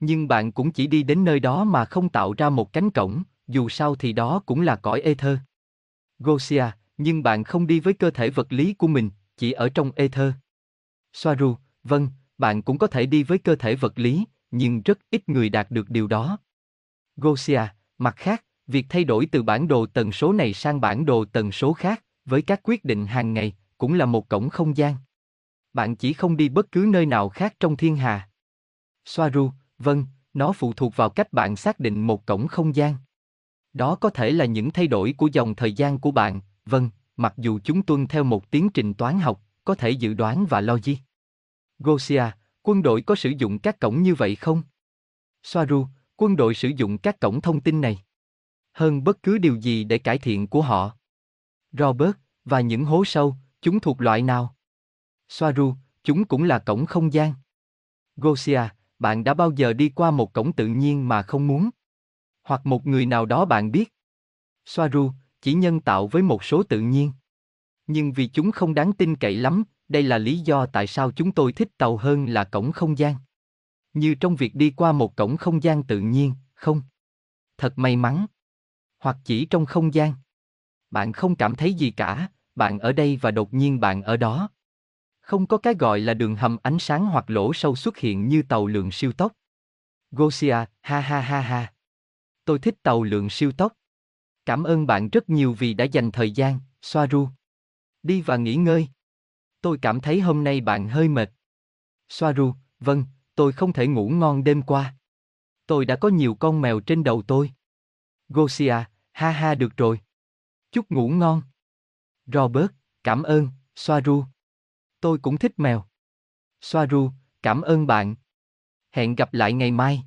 Nhưng 0.00 0.28
bạn 0.28 0.52
cũng 0.52 0.72
chỉ 0.72 0.86
đi 0.86 1.02
đến 1.02 1.24
nơi 1.24 1.40
đó 1.40 1.64
mà 1.64 1.84
không 1.84 2.08
tạo 2.08 2.34
ra 2.38 2.50
một 2.50 2.72
cánh 2.72 2.90
cổng, 2.90 3.22
dù 3.46 3.68
sao 3.68 3.94
thì 3.94 4.12
đó 4.12 4.42
cũng 4.46 4.60
là 4.60 4.76
cõi 4.76 5.00
ether. 5.00 5.38
Gosia, 6.18 6.64
nhưng 6.98 7.22
bạn 7.22 7.44
không 7.44 7.66
đi 7.66 7.80
với 7.80 7.94
cơ 7.94 8.10
thể 8.10 8.30
vật 8.30 8.52
lý 8.52 8.74
của 8.74 8.86
mình, 8.86 9.10
chỉ 9.36 9.52
ở 9.52 9.68
trong 9.68 9.90
ether. 9.96 10.32
Soaru, 11.12 11.56
vâng, 11.84 12.08
bạn 12.38 12.62
cũng 12.62 12.78
có 12.78 12.86
thể 12.86 13.06
đi 13.06 13.22
với 13.22 13.38
cơ 13.38 13.56
thể 13.56 13.74
vật 13.74 13.98
lý, 13.98 14.24
nhưng 14.50 14.82
rất 14.82 14.98
ít 15.10 15.28
người 15.28 15.48
đạt 15.48 15.70
được 15.70 15.90
điều 15.90 16.06
đó. 16.06 16.38
Gosia, 17.16 17.62
mặt 17.98 18.16
khác, 18.16 18.44
việc 18.66 18.86
thay 18.88 19.04
đổi 19.04 19.26
từ 19.26 19.42
bản 19.42 19.68
đồ 19.68 19.86
tần 19.86 20.12
số 20.12 20.32
này 20.32 20.52
sang 20.52 20.80
bản 20.80 21.04
đồ 21.06 21.24
tần 21.24 21.52
số 21.52 21.72
khác, 21.72 22.04
với 22.24 22.42
các 22.42 22.60
quyết 22.62 22.84
định 22.84 23.06
hàng 23.06 23.34
ngày, 23.34 23.56
cũng 23.78 23.94
là 23.94 24.06
một 24.06 24.28
cổng 24.28 24.48
không 24.48 24.76
gian. 24.76 24.94
Bạn 25.72 25.96
chỉ 25.96 26.12
không 26.12 26.36
đi 26.36 26.48
bất 26.48 26.72
cứ 26.72 26.86
nơi 26.88 27.06
nào 27.06 27.28
khác 27.28 27.54
trong 27.60 27.76
thiên 27.76 27.96
hà. 27.96 28.28
Soaru, 29.04 29.50
vâng, 29.78 30.06
Nó 30.34 30.52
phụ 30.52 30.72
thuộc 30.72 30.96
vào 30.96 31.10
cách 31.10 31.32
bạn 31.32 31.56
xác 31.56 31.80
định 31.80 32.06
một 32.06 32.26
cổng 32.26 32.48
không 32.48 32.76
gian. 32.76 32.94
Đó 33.72 33.94
có 33.94 34.10
thể 34.10 34.30
là 34.30 34.44
những 34.44 34.70
thay 34.70 34.86
đổi 34.86 35.14
của 35.16 35.28
dòng 35.32 35.54
thời 35.54 35.72
gian 35.72 35.98
của 35.98 36.10
bạn, 36.10 36.40
vâng, 36.66 36.90
mặc 37.16 37.34
dù 37.36 37.58
chúng 37.64 37.82
tuân 37.82 38.06
theo 38.06 38.24
một 38.24 38.50
tiến 38.50 38.68
trình 38.74 38.94
toán 38.94 39.18
học, 39.18 39.42
có 39.64 39.74
thể 39.74 39.90
dự 39.90 40.14
đoán 40.14 40.46
và 40.46 40.60
logic. 40.60 40.94
Gosia, 41.78 42.24
quân 42.62 42.82
đội 42.82 43.02
có 43.02 43.14
sử 43.14 43.32
dụng 43.38 43.58
các 43.58 43.80
cổng 43.80 44.02
như 44.02 44.14
vậy 44.14 44.36
không? 44.36 44.62
Soaru, 45.42 45.86
quân 46.16 46.36
đội 46.36 46.54
sử 46.54 46.68
dụng 46.68 46.98
các 46.98 47.20
cổng 47.20 47.40
thông 47.40 47.60
tin 47.60 47.80
này. 47.80 48.02
Hơn 48.76 49.04
bất 49.04 49.22
cứ 49.22 49.38
điều 49.38 49.56
gì 49.56 49.84
để 49.84 49.98
cải 49.98 50.18
thiện 50.18 50.46
của 50.46 50.62
họ. 50.62 50.96
Robert, 51.72 52.16
và 52.44 52.60
những 52.60 52.84
hố 52.84 53.04
sâu, 53.04 53.36
chúng 53.60 53.80
thuộc 53.80 54.00
loại 54.00 54.22
nào? 54.22 54.56
Soaru, 55.28 55.74
chúng 56.04 56.24
cũng 56.24 56.42
là 56.42 56.58
cổng 56.58 56.86
không 56.86 57.12
gian. 57.12 57.34
Gosia, 58.16 58.60
bạn 58.98 59.24
đã 59.24 59.34
bao 59.34 59.50
giờ 59.50 59.72
đi 59.72 59.88
qua 59.88 60.10
một 60.10 60.32
cổng 60.32 60.52
tự 60.52 60.66
nhiên 60.66 61.08
mà 61.08 61.22
không 61.22 61.46
muốn? 61.46 61.70
Hoặc 62.42 62.66
một 62.66 62.86
người 62.86 63.06
nào 63.06 63.26
đó 63.26 63.44
bạn 63.44 63.72
biết? 63.72 63.94
Soaru, 64.66 65.12
chỉ 65.40 65.54
nhân 65.54 65.80
tạo 65.80 66.06
với 66.06 66.22
một 66.22 66.44
số 66.44 66.62
tự 66.62 66.80
nhiên. 66.80 67.12
Nhưng 67.86 68.12
vì 68.12 68.26
chúng 68.26 68.52
không 68.52 68.74
đáng 68.74 68.92
tin 68.92 69.16
cậy 69.16 69.36
lắm, 69.36 69.64
đây 69.88 70.02
là 70.02 70.18
lý 70.18 70.38
do 70.38 70.66
tại 70.66 70.86
sao 70.86 71.12
chúng 71.12 71.32
tôi 71.32 71.52
thích 71.52 71.68
tàu 71.78 71.96
hơn 71.96 72.26
là 72.26 72.44
cổng 72.44 72.72
không 72.72 72.98
gian. 72.98 73.14
Như 73.92 74.14
trong 74.14 74.36
việc 74.36 74.54
đi 74.54 74.70
qua 74.70 74.92
một 74.92 75.16
cổng 75.16 75.36
không 75.36 75.62
gian 75.62 75.82
tự 75.82 76.00
nhiên, 76.00 76.34
không? 76.54 76.82
Thật 77.58 77.78
may 77.78 77.96
mắn. 77.96 78.26
Hoặc 78.98 79.16
chỉ 79.24 79.44
trong 79.44 79.66
không 79.66 79.94
gian. 79.94 80.12
Bạn 80.90 81.12
không 81.12 81.36
cảm 81.36 81.54
thấy 81.54 81.74
gì 81.74 81.90
cả, 81.90 82.28
bạn 82.54 82.78
ở 82.78 82.92
đây 82.92 83.18
và 83.20 83.30
đột 83.30 83.54
nhiên 83.54 83.80
bạn 83.80 84.02
ở 84.02 84.16
đó. 84.16 84.50
Không 85.20 85.46
có 85.46 85.58
cái 85.58 85.74
gọi 85.74 86.00
là 86.00 86.14
đường 86.14 86.36
hầm 86.36 86.56
ánh 86.62 86.78
sáng 86.78 87.06
hoặc 87.06 87.30
lỗ 87.30 87.52
sâu 87.52 87.76
xuất 87.76 87.96
hiện 87.98 88.28
như 88.28 88.42
tàu 88.42 88.66
lượng 88.66 88.90
siêu 88.90 89.12
tốc. 89.12 89.32
Gosia, 90.10 90.56
ha 90.80 91.00
ha 91.00 91.20
ha 91.20 91.40
ha. 91.40 91.72
Tôi 92.44 92.58
thích 92.58 92.74
tàu 92.82 93.02
lượng 93.02 93.30
siêu 93.30 93.52
tốc. 93.52 93.72
Cảm 94.44 94.64
ơn 94.64 94.86
bạn 94.86 95.08
rất 95.08 95.28
nhiều 95.28 95.52
vì 95.52 95.74
đã 95.74 95.84
dành 95.84 96.10
thời 96.10 96.30
gian, 96.30 96.60
Soaru. 96.82 97.28
Đi 98.02 98.22
và 98.22 98.36
nghỉ 98.36 98.54
ngơi. 98.54 98.88
Tôi 99.60 99.78
cảm 99.82 100.00
thấy 100.00 100.20
hôm 100.20 100.44
nay 100.44 100.60
bạn 100.60 100.88
hơi 100.88 101.08
mệt. 101.08 101.30
Soaru, 102.08 102.54
vâng, 102.80 103.04
tôi 103.34 103.52
không 103.52 103.72
thể 103.72 103.86
ngủ 103.86 104.08
ngon 104.08 104.44
đêm 104.44 104.62
qua. 104.62 104.94
Tôi 105.66 105.84
đã 105.84 105.96
có 105.96 106.08
nhiều 106.08 106.34
con 106.34 106.60
mèo 106.60 106.80
trên 106.80 107.04
đầu 107.04 107.22
tôi. 107.22 107.50
Gosia, 108.28 108.74
ha 109.12 109.30
ha 109.30 109.54
được 109.54 109.76
rồi. 109.76 110.00
Chúc 110.70 110.90
ngủ 110.90 111.08
ngon. 111.08 111.42
Robert, 112.26 112.70
cảm 113.04 113.22
ơn, 113.22 113.48
Soaru. 113.76 114.24
Tôi 115.00 115.18
cũng 115.18 115.38
thích 115.38 115.52
mèo. 115.56 115.84
Soaru, 116.60 117.10
cảm 117.42 117.62
ơn 117.62 117.86
bạn. 117.86 118.14
Hẹn 118.90 119.14
gặp 119.14 119.34
lại 119.34 119.52
ngày 119.52 119.70
mai. 119.70 120.06